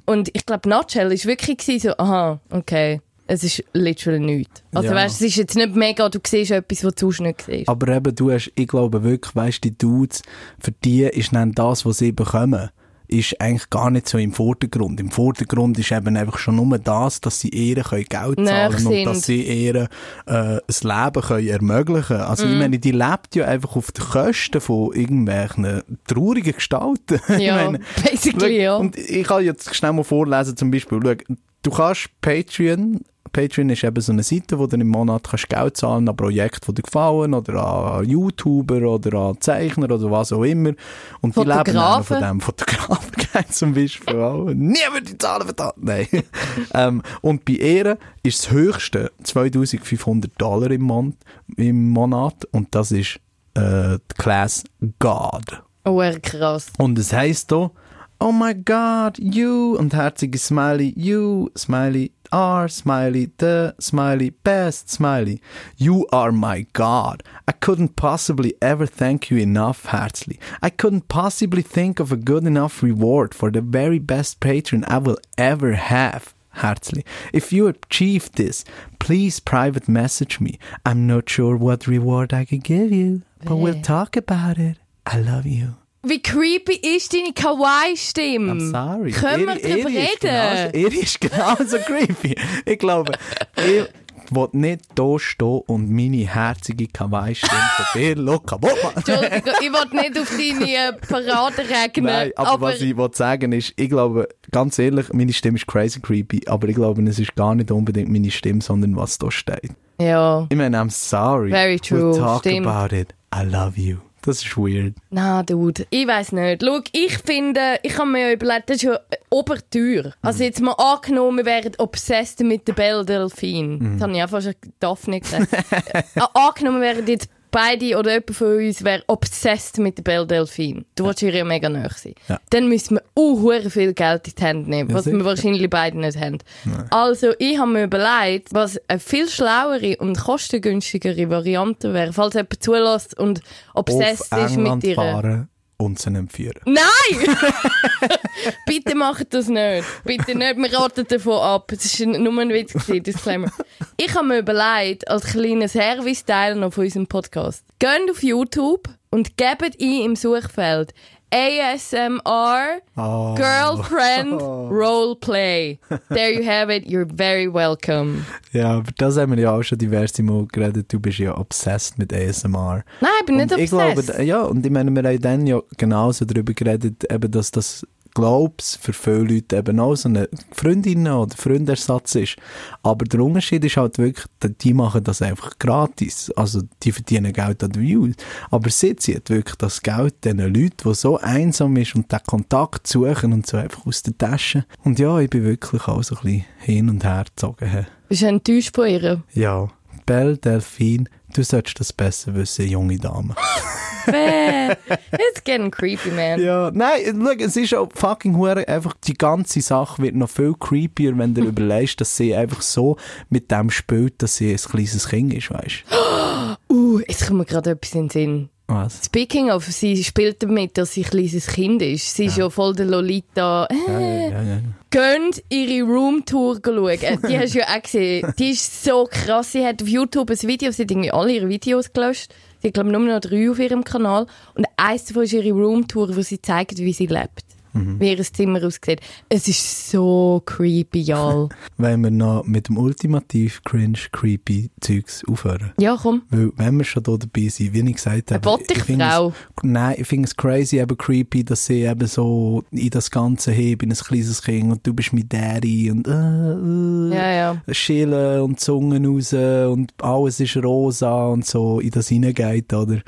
Und 0.06 0.30
ich 0.32 0.46
glaube, 0.46 0.68
Nutshell 0.68 1.12
ist 1.12 1.26
wirklich 1.26 1.82
so, 1.82 1.90
aha, 1.98 2.40
okay. 2.50 3.00
Es 3.26 3.44
ist 3.44 3.62
literally 3.74 4.18
nichts. 4.18 4.64
Also 4.74 4.88
Ja. 4.88 4.94
weißt, 4.96 5.20
es 5.20 5.28
ist 5.28 5.36
jetzt 5.36 5.54
nicht 5.54 5.76
mega, 5.76 6.08
du 6.08 6.18
siehst 6.26 6.50
etwas, 6.50 6.82
was 6.84 6.94
du 6.96 7.12
sonst 7.12 7.20
nicht 7.20 7.42
siehst. 7.42 7.68
Aber 7.68 7.86
eben, 7.94 8.12
du 8.12 8.32
hast, 8.32 8.50
ich 8.56 8.66
glaube 8.66 9.04
wirklich, 9.04 9.36
weißt 9.36 9.62
die 9.62 9.76
Dudes, 9.78 10.22
für 10.58 10.72
die 10.72 11.04
ist 11.04 11.32
dann 11.32 11.52
das, 11.52 11.86
was 11.86 11.98
sie 11.98 12.10
bekommen, 12.10 12.70
ist 13.10 13.40
eigentlich 13.40 13.68
gar 13.70 13.90
nicht 13.90 14.08
so 14.08 14.18
im 14.18 14.32
Vordergrund. 14.32 15.00
Im 15.00 15.10
Vordergrund 15.10 15.78
ist 15.78 15.90
eben 15.92 16.16
einfach 16.16 16.38
schon 16.38 16.56
nur 16.56 16.78
das, 16.78 17.20
dass 17.20 17.40
sie 17.40 17.48
ihr 17.48 17.82
können 17.82 18.04
Geld 18.08 18.46
zahlen 18.46 18.72
und 18.74 18.78
sind. 18.80 19.04
dass 19.04 19.22
sie 19.22 19.42
ihr 19.42 19.88
äh, 20.26 20.32
ein 20.32 20.60
Leben 20.68 21.22
können 21.22 21.48
ermöglichen 21.48 22.16
Also 22.18 22.46
Mhm. 22.46 22.52
ich 22.52 22.58
meine, 22.58 22.78
die 22.78 22.92
lebt 22.92 23.34
ja 23.34 23.46
einfach 23.46 23.74
auf 23.76 23.90
den 23.92 24.04
Kosten 24.04 24.60
von 24.60 24.92
irgendwelchen 24.94 25.82
traurigen 26.06 26.52
Gestalten. 26.54 27.20
Ich 27.28 27.38
Ja, 27.40 27.56
meine, 27.56 27.80
basically, 28.02 28.62
ja. 28.62 28.76
Und 28.76 28.96
ich 28.96 29.26
kann 29.26 29.44
jetzt 29.44 29.74
schnell 29.74 29.92
mal 29.92 30.04
vorlesen, 30.04 30.56
zum 30.56 30.70
Beispiel, 30.70 31.00
schau, 31.02 31.34
du 31.62 31.70
kannst 31.70 32.08
Patreon, 32.20 33.00
Patreon 33.32 33.70
ist 33.70 33.84
eben 33.84 34.00
so 34.00 34.12
eine 34.12 34.22
Seite, 34.22 34.58
wo 34.58 34.66
du 34.66 34.76
im 34.76 34.88
Monat 34.88 35.28
kannst 35.30 35.48
Geld 35.48 35.76
zahlen 35.76 36.08
an 36.08 36.16
Projekte, 36.16 36.72
die 36.72 36.74
dir 36.74 36.82
gefallen, 36.82 37.34
oder 37.34 37.64
an 37.64 38.08
YouTuber, 38.08 38.82
oder 38.82 39.18
an 39.18 39.40
Zeichner, 39.40 39.84
oder 39.84 40.10
was 40.10 40.32
auch 40.32 40.42
immer. 40.42 40.72
Und 41.20 41.36
die 41.36 41.40
leben 41.40 41.52
Fotografen. 41.52 42.04
von 42.04 42.20
dem 42.20 42.40
Fotografen 42.40 43.12
zum 43.50 43.74
Beispiel 43.74 44.16
auch. 44.16 44.46
Niemand 44.46 45.08
die 45.08 45.18
Zahlen 45.18 45.44
verdammt, 45.44 45.82
nein. 45.82 46.08
ähm, 46.74 47.02
und 47.20 47.44
bei 47.44 47.52
ihr 47.52 47.98
ist 48.22 48.44
das 48.44 48.50
höchste 48.50 49.12
2500 49.22 50.30
Dollar 50.38 50.70
im, 50.70 50.82
Mon 50.82 51.14
im 51.56 51.90
Monat, 51.90 52.44
und 52.52 52.74
das 52.74 52.92
ist 52.92 53.20
äh, 53.54 53.98
die 53.98 54.14
Class 54.18 54.64
God. 54.98 55.62
Oh, 55.84 56.02
krass. 56.22 56.66
Und 56.78 56.98
es 56.98 57.12
heisst 57.12 57.50
hier, 57.50 57.70
oh 58.20 58.32
my 58.32 58.54
god, 58.54 59.18
you, 59.18 59.76
und 59.76 59.94
herzige 59.94 60.38
Smiley, 60.38 60.92
you, 60.96 61.48
Smiley, 61.56 62.12
are, 62.32 62.68
Smiley, 62.68 63.30
the, 63.38 63.74
Smiley, 63.78 64.30
best, 64.30 64.88
Smiley. 64.88 65.40
You 65.76 66.06
are 66.12 66.32
my 66.32 66.66
god. 66.72 67.22
I 67.48 67.52
couldn't 67.52 67.96
possibly 67.96 68.54
ever 68.62 68.86
thank 68.86 69.30
you 69.30 69.36
enough, 69.36 69.86
herzlich. 69.86 70.38
I 70.62 70.70
couldn't 70.70 71.08
possibly 71.08 71.62
think 71.62 72.00
of 72.00 72.12
a 72.12 72.16
good 72.16 72.46
enough 72.46 72.82
reward 72.82 73.34
for 73.34 73.50
the 73.50 73.60
very 73.60 73.98
best 73.98 74.40
patron 74.40 74.84
I 74.86 74.98
will 74.98 75.18
ever 75.36 75.74
have. 75.74 76.34
Herzlich. 76.56 77.06
If 77.32 77.52
you 77.52 77.68
achieve 77.68 78.32
this, 78.32 78.64
please 78.98 79.40
private 79.40 79.88
message 79.88 80.40
me. 80.40 80.58
I'm 80.84 81.06
not 81.06 81.28
sure 81.28 81.56
what 81.56 81.86
reward 81.86 82.34
I 82.34 82.44
could 82.44 82.64
give 82.64 82.92
you, 82.92 83.22
but 83.44 83.56
we'll 83.56 83.82
talk 83.82 84.16
about 84.16 84.58
it. 84.58 84.78
I 85.06 85.18
love 85.20 85.46
you. 85.46 85.79
Wie 86.02 86.22
creepy 86.22 86.80
ist 86.96 87.12
deine 87.12 87.32
Kawaii-Stimme? 87.34 88.52
I'm 88.52 88.70
sorry. 88.70 89.10
Können 89.10 89.46
wir 89.46 89.56
darüber 89.56 89.90
reden? 89.90 90.74
Ihre 90.74 91.02
ist 91.02 91.20
genauso 91.20 91.76
creepy. 91.78 92.34
Ich 92.64 92.78
glaube, 92.78 93.12
ich 93.56 93.84
will 94.30 94.48
nicht 94.52 94.80
hier 94.96 95.18
stehen 95.18 95.60
und 95.66 95.90
meine 95.90 96.26
herzige 96.26 96.86
Kawaii-Stimme 96.86 97.60
von 97.76 98.00
dir 98.00 98.16
machen. 98.16 98.60
Entschuldigung, 98.96 99.52
ich 99.60 99.72
wollte 99.72 99.96
nicht 99.96 100.18
auf 100.18 100.30
deine 100.30 100.74
äh, 100.74 100.92
Parade 100.94 101.58
regnen. 101.68 102.04
Nein, 102.06 102.32
aber, 102.36 102.60
was 102.60 102.80
ich 102.80 102.96
will 102.96 103.10
sagen 103.12 103.52
ist, 103.52 103.74
ich 103.76 103.90
glaube, 103.90 104.28
ganz 104.50 104.78
ehrlich, 104.78 105.12
meine 105.12 105.32
Stimme 105.32 105.58
ist 105.58 105.66
crazy 105.66 106.00
creepy, 106.00 106.42
aber 106.46 106.68
ich 106.68 106.76
glaube, 106.76 107.02
es 107.02 107.18
ist 107.18 107.34
gar 107.34 107.54
nicht 107.54 107.70
unbedingt 107.70 108.08
meine 108.10 108.30
Stimme, 108.30 108.62
sondern 108.62 108.96
was 108.96 109.18
da 109.18 109.30
steht. 109.30 109.72
Ja. 110.00 110.46
Ich 110.48 110.56
meine, 110.56 110.78
I'm 110.80 110.90
sorry. 110.90 111.50
Very 111.50 111.78
true, 111.78 112.12
We'll 112.12 112.18
talk 112.18 112.40
stimmt. 112.40 112.66
about 112.66 112.94
it. 112.96 113.14
I 113.34 113.44
love 113.44 113.78
you. 113.78 113.98
Das 114.22 114.44
ist 114.44 114.56
weird. 114.56 114.94
Na, 115.10 115.42
Dude, 115.42 115.86
ich 115.90 116.06
weiß 116.06 116.32
nicht. 116.32 116.62
Schau, 116.62 116.80
ich 116.92 117.18
finde, 117.18 117.78
ich 117.82 117.96
habe 117.98 118.10
mir 118.10 118.28
ja 118.28 118.32
überlegt, 118.32 118.68
das 118.68 118.76
ist 118.76 118.82
ja 118.82 118.98
oberteuer. 119.30 120.12
Also 120.22 120.44
jetzt 120.44 120.60
mal 120.60 120.72
angenommen, 120.72 121.38
wir 121.38 121.44
wären 121.46 121.72
obsessed 121.78 122.40
mit 122.40 122.68
der 122.68 122.74
Belle 122.74 123.04
Delphine. 123.04 123.78
Das 123.94 124.02
habe 124.02 124.12
ich 124.12 124.22
einfach 124.22 124.42
schon 124.42 124.54
Daphne 124.78 125.20
gesagt. 125.20 125.48
angenommen, 126.34 126.80
wir 126.80 126.94
wären 126.94 127.06
jetzt 127.06 127.28
beide 127.50 127.96
oder 127.98 128.12
jemand 128.12 128.34
von 128.34 128.56
uns 128.56 128.82
wäre 128.84 129.02
obsessed 129.06 129.78
mit 129.78 129.98
der 129.98 130.02
Belle 130.02 130.26
Delphine. 130.26 130.84
Du 130.96 131.04
willst 131.04 131.22
ihr 131.22 131.34
ja 131.34 131.44
mega 131.44 131.68
nahe 131.68 131.90
sein. 131.94 132.14
Ja. 132.28 132.40
Dann 132.50 132.68
müssen 132.68 132.96
wir 132.96 133.02
hure 133.16 133.68
viel 133.70 133.92
Geld 133.92 134.26
in 134.28 134.34
die 134.38 134.42
Hände 134.42 134.70
nehmen, 134.70 134.90
Ja, 134.90 134.96
was 134.96 135.06
wir 135.06 135.24
wahrscheinlich 135.24 135.68
beide 135.68 135.98
nicht 135.98 136.18
haben. 136.18 136.38
Also, 136.90 137.32
ich 137.38 137.58
habe 137.58 137.70
mir 137.70 137.84
überlegt, 137.84 138.48
was 138.54 138.80
eine 138.88 138.98
viel 138.98 139.28
schlauere 139.28 139.96
und 139.98 140.18
kostengünstigere 140.18 141.28
Variante 141.28 141.92
wäre, 141.92 142.12
falls 142.12 142.34
jemand 142.34 142.62
zulässt 142.62 143.18
und 143.18 143.42
obsessed 143.74 144.32
Auf 144.32 144.46
ist 144.46 144.56
England 144.56 144.76
mit 144.76 144.84
ihr. 144.84 144.94
fahren 144.94 145.48
und 145.80 145.98
sie 145.98 146.10
entführen. 146.10 146.60
Nein! 146.66 147.36
Bitte 148.66 148.94
macht 148.94 149.32
das 149.32 149.48
nicht. 149.48 149.84
Bitte 150.04 150.36
nicht. 150.36 150.56
Wir 150.56 150.78
raten 150.78 151.06
davon 151.08 151.40
ab. 151.40 151.72
Es 151.72 151.98
war 152.00 152.06
nur 152.18 152.38
ein 152.40 152.50
Witz, 152.50 152.74
gewesen, 152.74 153.02
Disclaimer. 153.02 153.50
Ich 153.96 154.14
habe 154.14 154.26
mir 154.26 154.38
überlegt, 154.40 155.08
als 155.08 155.24
kleiner 155.24 155.68
Service-Teil 155.68 156.56
noch 156.56 156.74
von 156.74 156.84
unserem 156.84 157.06
Podcast, 157.06 157.64
geht 157.78 158.10
auf 158.10 158.22
YouTube 158.22 158.88
und 159.10 159.36
gebt 159.36 159.80
ein 159.80 160.02
im 160.02 160.16
Suchfeld 160.16 160.92
ASMR 161.32 162.80
Oh. 162.96 163.34
Girlfriend 163.34 164.40
Roleplay. 164.70 165.78
There 166.08 166.30
you 166.32 166.42
have 166.44 166.70
it. 166.74 166.86
You're 166.86 167.06
very 167.06 167.46
welcome. 167.52 168.24
Ja, 168.52 168.78
aber 168.78 168.90
das 168.98 169.16
haben 169.16 169.32
wir 169.36 169.42
ja 169.42 169.52
auch 169.52 169.62
schon 169.62 169.78
diverse 169.78 170.22
Mal 170.22 170.46
geredet. 170.52 170.92
Du 170.92 171.00
bist 171.00 171.18
ja 171.18 171.36
obsessed 171.36 171.98
mit 171.98 172.12
ASMR. 172.12 172.82
Nein, 173.00 173.10
ich 173.20 173.26
bin 173.26 173.36
nicht 173.36 173.52
und 173.52 173.58
ich 173.58 173.72
obsessed. 173.72 174.06
glaube, 174.08 174.24
ja, 174.24 174.42
und 174.42 174.64
ich 174.66 174.72
meine, 174.72 174.90
wir 174.90 175.02
haben 175.08 175.20
dann 175.20 175.46
ja 175.46 175.60
genauso 175.76 176.24
darüber 176.24 176.52
geredet, 176.52 177.10
eben, 177.10 177.30
dass 177.30 177.50
das 177.50 177.86
glaub's 178.14 178.76
für 178.80 178.92
viele 178.92 179.34
Leute 179.34 179.56
eben 179.56 179.80
auch 179.80 179.94
so 179.94 180.08
eine 180.08 180.28
Freundin 180.52 181.06
oder 181.08 181.36
Freundersatz 181.36 182.14
ist. 182.14 182.36
Aber 182.82 183.04
der 183.04 183.20
Unterschied 183.20 183.64
ist 183.64 183.76
halt 183.76 183.98
wirklich, 183.98 184.26
die 184.60 184.74
machen 184.74 185.04
das 185.04 185.22
einfach 185.22 185.58
gratis. 185.58 186.30
Also, 186.36 186.62
die 186.82 186.92
verdienen 186.92 187.32
Geld 187.32 187.62
an 187.62 187.72
den 187.72 187.82
Views. 187.82 188.14
Aber 188.50 188.70
sie 188.70 188.96
zieht 188.96 189.30
wirklich 189.30 189.56
das 189.56 189.82
Geld 189.82 190.24
diesen 190.24 190.38
Leuten, 190.38 190.70
die 190.84 190.94
so 190.94 191.18
einsam 191.18 191.76
ist 191.76 191.94
und 191.94 192.10
den 192.10 192.20
Kontakt 192.26 192.86
suchen 192.86 193.32
und 193.32 193.46
so 193.46 193.56
einfach 193.56 193.86
aus 193.86 194.02
der 194.02 194.16
Tasche. 194.16 194.64
Und 194.84 194.98
ja, 194.98 195.18
ich 195.20 195.30
bin 195.30 195.44
wirklich 195.44 195.86
auch 195.88 196.02
so 196.02 196.16
ein 196.16 196.22
bisschen 196.22 196.44
hin 196.58 196.88
und 196.90 197.04
her 197.04 197.24
gezogen. 197.24 197.86
Bist 198.08 198.22
du 198.22 198.26
enttäuscht 198.26 198.74
von 198.74 198.88
ihr? 198.88 199.22
Ja, 199.34 199.68
Belle 200.06 200.36
Delphine, 200.36 201.04
du 201.34 201.42
solltest 201.42 201.80
das 201.80 201.92
besser 201.92 202.34
wissen, 202.34 202.66
junge 202.68 202.98
Dame. 202.98 203.34
Bäh. 204.06 204.70
It's 205.12 205.44
getting 205.44 205.70
creepy, 205.70 206.10
man. 206.10 206.40
Ja, 206.40 206.70
nein, 206.72 207.00
schau, 207.22 207.44
es 207.44 207.56
ist 207.56 207.74
auch 207.74 207.88
fucking 207.94 208.36
hure 208.36 208.66
einfach, 208.66 208.94
die 209.04 209.14
ganze 209.14 209.60
Sache 209.60 210.02
wird 210.02 210.14
noch 210.16 210.30
viel 210.30 210.54
creepier, 210.58 211.16
wenn 211.18 211.34
du 211.34 211.42
überlegst, 211.46 212.00
dass 212.00 212.16
sie 212.16 212.34
einfach 212.34 212.62
so 212.62 212.96
mit 213.28 213.50
dem 213.50 213.70
spielt, 213.70 214.22
dass 214.22 214.36
sie 214.36 214.52
ein 214.52 214.56
kleines 214.56 215.08
Kind 215.08 215.34
ist, 215.34 215.50
weißt 215.50 215.84
du? 215.88 215.96
Uh, 216.68 217.00
jetzt 217.06 217.26
kommt 217.26 217.38
mir 217.38 217.44
gerade 217.44 217.70
etwas 217.70 217.94
in 217.94 218.02
den 218.02 218.10
Sinn. 218.10 218.48
Was? 218.66 219.00
Speaking 219.04 219.50
of, 219.50 219.64
sie 219.64 220.02
spielt 220.04 220.42
damit, 220.42 220.78
dass 220.78 220.92
sie 220.92 221.04
ein 221.04 221.10
kleines 221.10 221.46
Kind 221.48 221.82
ist. 221.82 222.14
Sie 222.14 222.26
ist 222.26 222.36
ja 222.36 222.48
voll 222.48 222.74
der 222.74 222.86
Lolita. 222.86 223.66
Äh, 223.66 224.30
Ja, 224.30 224.30
ja, 224.30 224.42
ja. 224.42 224.60
Gönnt 224.90 225.42
ihre 225.50 225.86
Roomtour 225.86 226.58
schauen. 226.64 226.88
Äh, 226.88 227.16
Die 227.28 227.38
hast 227.38 227.54
du 227.54 227.60
ja 227.60 227.66
auch 227.68 227.82
gesehen. 227.82 228.32
Die 228.38 228.50
ist 228.50 228.84
so 228.84 229.08
krass. 229.08 229.52
Sie 229.52 229.64
hat 229.64 229.80
auf 229.82 229.88
YouTube 229.88 230.30
ein 230.30 230.42
Video, 230.42 230.72
sie 230.72 230.82
hat 230.82 230.90
irgendwie 230.90 231.12
alle 231.12 231.32
ihre 231.32 231.48
Videos 231.48 231.92
gelöscht. 231.92 232.34
Sie 232.60 232.68
hat, 232.68 232.74
glaube 232.74 232.88
ich, 232.90 232.96
nur 232.96 233.06
noch 233.06 233.20
drei 233.20 233.50
auf 233.50 233.58
ihrem 233.58 233.84
Kanal. 233.84 234.26
Und 234.54 234.66
eins 234.76 235.04
davon 235.04 235.22
ist 235.22 235.32
ihre 235.32 235.52
Roomtour, 235.52 236.16
wo 236.16 236.20
sie 236.22 236.42
zeigt, 236.42 236.78
wie 236.78 236.92
sie 236.92 237.06
lebt. 237.06 237.44
Wie 237.72 238.10
ihr 238.12 238.22
Zimmer 238.22 238.62
aussieht. 238.64 239.00
Es 239.28 239.46
ist 239.48 239.90
so 239.90 240.42
creepy, 240.44 241.00
y'all. 241.02 241.48
Wenn 241.78 242.00
wir 242.02 242.10
noch 242.10 242.44
mit 242.44 242.68
dem 242.68 242.78
ultimativ 242.78 243.62
cringe, 243.64 243.98
creepy 244.12 244.70
Zeugs 244.80 245.22
aufhören. 245.28 245.72
ja, 245.78 245.96
komm. 246.00 246.22
Weil, 246.30 246.50
wenn 246.56 246.76
wir 246.78 246.84
schon 246.84 247.02
hier 247.06 247.18
dabei 247.18 247.48
sind, 247.48 247.72
wie 247.72 247.88
ich 247.88 247.96
gesagt 247.96 248.32
habe. 248.32 248.50
Eine 248.50 248.62
ich 248.70 248.82
finde 248.82 249.04
es- 249.04 249.62
Nein, 249.62 249.94
ich 249.98 250.06
finde 250.06 250.26
es 250.26 250.36
crazy, 250.36 250.78
eben 250.78 250.96
creepy, 250.96 251.44
dass 251.44 251.66
sie 251.66 251.82
eben 251.82 252.06
so 252.06 252.64
in 252.70 252.90
das 252.90 253.10
Ganze 253.10 253.52
hebt, 253.52 253.82
in 253.82 253.90
ein 253.92 253.96
kleines 253.96 254.42
Kind 254.42 254.70
und 254.72 254.86
du 254.86 254.92
bist 254.94 255.12
mit 255.12 255.32
Daddy 255.32 255.90
und 255.90 256.06
äh, 256.06 256.10
äh, 256.10 257.14
Ja, 257.16 257.32
ja. 257.32 257.62
Schillen 257.74 258.40
und 258.42 258.60
Zungen 258.60 259.06
raus 259.06 259.32
und 259.32 259.92
alles 260.02 260.40
ist 260.40 260.56
rosa 260.56 261.26
und 261.26 261.46
so 261.46 261.80
in 261.80 261.90
das 261.90 262.08
hineingeht, 262.08 262.72
oder? 262.72 263.00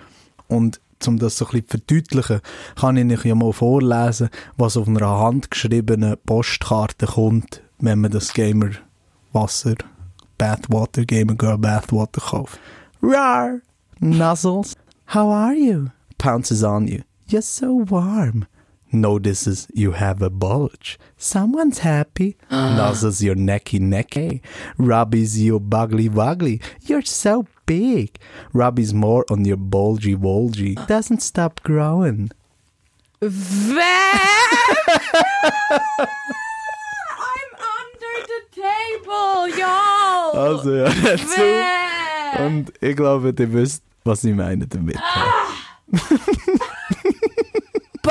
Und 0.49 0.81
um 1.09 1.19
das 1.19 1.37
so 1.37 1.47
ein 1.47 1.63
bisschen 1.63 1.69
zu 1.69 1.79
verdeutlichen, 1.79 2.41
kann 2.77 2.97
ich 2.97 3.19
euch 3.19 3.25
ja 3.25 3.35
mal 3.35 3.53
vorlesen, 3.53 4.29
was 4.57 4.77
auf 4.77 4.89
einer 4.89 5.07
handgeschriebenen 5.07 6.17
Postkarte 6.25 7.07
kommt, 7.07 7.63
wenn 7.79 8.01
man 8.01 8.11
das 8.11 8.33
Gamer 8.33 8.71
Wasser, 9.33 9.77
Bathwater, 10.39 11.05
Gamer 11.05 11.35
Girl 11.35 11.59
Bathwater 11.59 12.21
kauft. 12.21 12.59
Rar! 13.03 13.61
Nuzzles, 14.01 14.75
how 15.07 15.31
are 15.33 15.55
you? 15.55 15.91
Pounces 16.19 16.65
on 16.65 16.89
you. 16.89 17.03
You're 17.29 17.43
so 17.43 17.85
warm. 17.89 18.47
Notices 18.93 19.67
you 19.73 19.93
have 19.93 20.21
a 20.21 20.29
bulge. 20.29 20.99
Someone's 21.17 21.79
happy. 21.79 22.37
Nuzzles 22.51 23.23
your 23.23 23.35
necky 23.35 23.81
necky. 23.81 24.43
Rubbies 24.79 25.43
your 25.43 25.61
buggly 25.61 26.11
wuggly. 26.11 26.61
You're 26.83 27.01
so 27.01 27.47
big. 27.65 28.19
Rubbies 28.53 28.93
more 28.93 29.25
on 29.31 29.47
your 29.47 29.57
bulgy 29.57 30.15
bulgy. 30.15 30.75
Doesn't 30.87 31.23
stop 31.23 31.63
growing. 31.63 32.31
I'm 33.23 33.31
under 33.31 33.39
the 38.29 38.43
table, 38.53 39.49
y'all. 39.57 40.37
Also 40.37 40.77
ja, 40.77 40.91
dazu. 40.91 41.41
Und 42.45 42.73
ich 42.81 42.97
glaube, 42.97 43.33
ihr 43.39 43.53
wisst, 43.53 43.83
was 44.05 44.25
ich 44.25 44.35
meine 44.35 44.67
damit. 44.67 44.99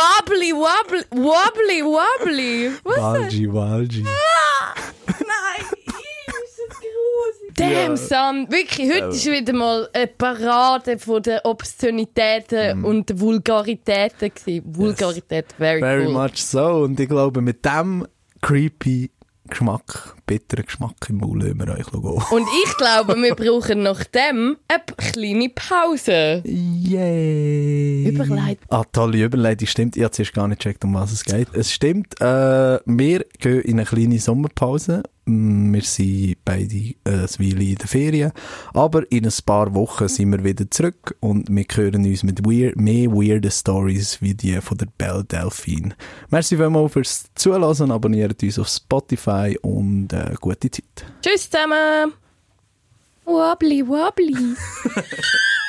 Wobbly, 0.02 0.52
wobbly, 0.54 1.84
wobbly. 1.84 2.72
Was? 2.84 2.97
Walgi, 2.97 3.47
Walgi. 3.54 4.04
Nein, 4.04 5.66
ist 5.86 6.60
das 6.68 6.78
gruselig. 6.80 7.54
Damn, 7.56 7.97
Sam. 7.97 8.52
Wirklich, 8.52 8.89
heute 8.91 9.08
ist 9.16 9.26
wieder 9.26 9.54
mal 9.54 9.88
eine 9.93 10.08
Parade 10.08 10.97
von 10.97 11.22
den 11.22 11.39
Obszönitäten 11.43 12.84
und 12.84 13.10
den 13.10 13.20
Vulgaritäten 13.20 14.32
gewesen. 14.34 14.64
Vulgarität, 14.76 15.45
very, 15.58 15.80
Very 15.80 16.08
cool. 16.08 16.14
much 16.14 16.38
so. 16.38 16.66
Und 16.84 16.99
ich 16.99 17.08
glaube, 17.08 17.41
mit 17.41 17.64
dem 17.64 18.08
creepy 18.41 19.12
Geschmack, 19.52 20.16
bitteren 20.26 20.66
Geschmack 20.66 20.95
im 21.10 21.18
Mund 21.18 21.43
lassen 21.43 21.60
wir 21.60 21.68
euch 21.74 21.86
gehen. 21.86 22.02
Und 22.04 22.47
ich 22.64 22.78
glaube, 22.78 23.16
wir 23.22 23.36
brauchen 23.36 23.84
nach 23.84 24.04
dem 24.06 24.58
eine 24.68 24.82
kleine 24.97 25.49
Pause. 25.49 26.41
Yay! 26.45 28.08
Überleitung. 28.08 28.66
Ah, 28.70 28.84
tolle 28.91 29.24
Überleitung, 29.24 29.68
stimmt. 29.68 29.97
Ich 29.97 30.04
habe 30.04 30.12
zuerst 30.12 30.34
gar 30.34 30.47
nicht 30.47 30.62
gecheckt, 30.62 30.84
um 30.86 30.93
was 30.93 31.12
es 31.12 31.24
geht. 31.24 31.54
Es 31.54 31.72
stimmt, 31.72 32.20
äh, 32.22 32.80
wir 32.86 33.26
gehen 33.39 33.62
in 33.62 33.80
eine 33.80 33.86
kleine 33.86 34.20
Sommerpause. 34.20 35.04
Mm, 35.26 35.74
Wir 35.74 35.82
sind 35.84 36.38
beide 36.43 36.76
äh, 36.76 36.95
ein 37.05 37.30
Weile 37.39 37.63
in 37.63 37.76
der 37.76 37.88
Ferien. 37.88 38.32
Aber 38.74 39.09
in 39.11 39.26
ein 39.26 39.34
paar 39.45 39.74
Wochen 39.74 40.07
sind 40.07 40.32
wir 40.32 40.43
wieder 40.43 40.69
zurück 40.69 41.15
und 41.19 41.49
wir 41.49 41.65
hören 41.74 42.05
uns 42.05 42.24
mit 42.24 42.43
weir 42.45 42.74
mehr 42.76 43.09
weirden 43.11 43.51
Stories 43.51 44.22
wie 44.22 44.34
die 44.34 44.59
von 44.61 44.78
der 44.78 44.88
Belle 44.97 45.24
Delphine. 45.24 45.95
Merci 46.30 46.57
vielmals 46.57 46.93
fürs 46.93 47.26
Zuhören, 47.36 47.91
abonniert 47.91 48.41
uns 48.41 48.59
auf 48.59 48.67
Spotify 48.67 49.57
und 49.61 50.11
äh, 50.13 50.34
gute 50.39 50.72
Zeit. 50.72 51.05
Tschüss 51.22 51.49
zusammen. 51.49 52.13
Wobbly, 53.26 53.88
wobbly. 53.88 54.36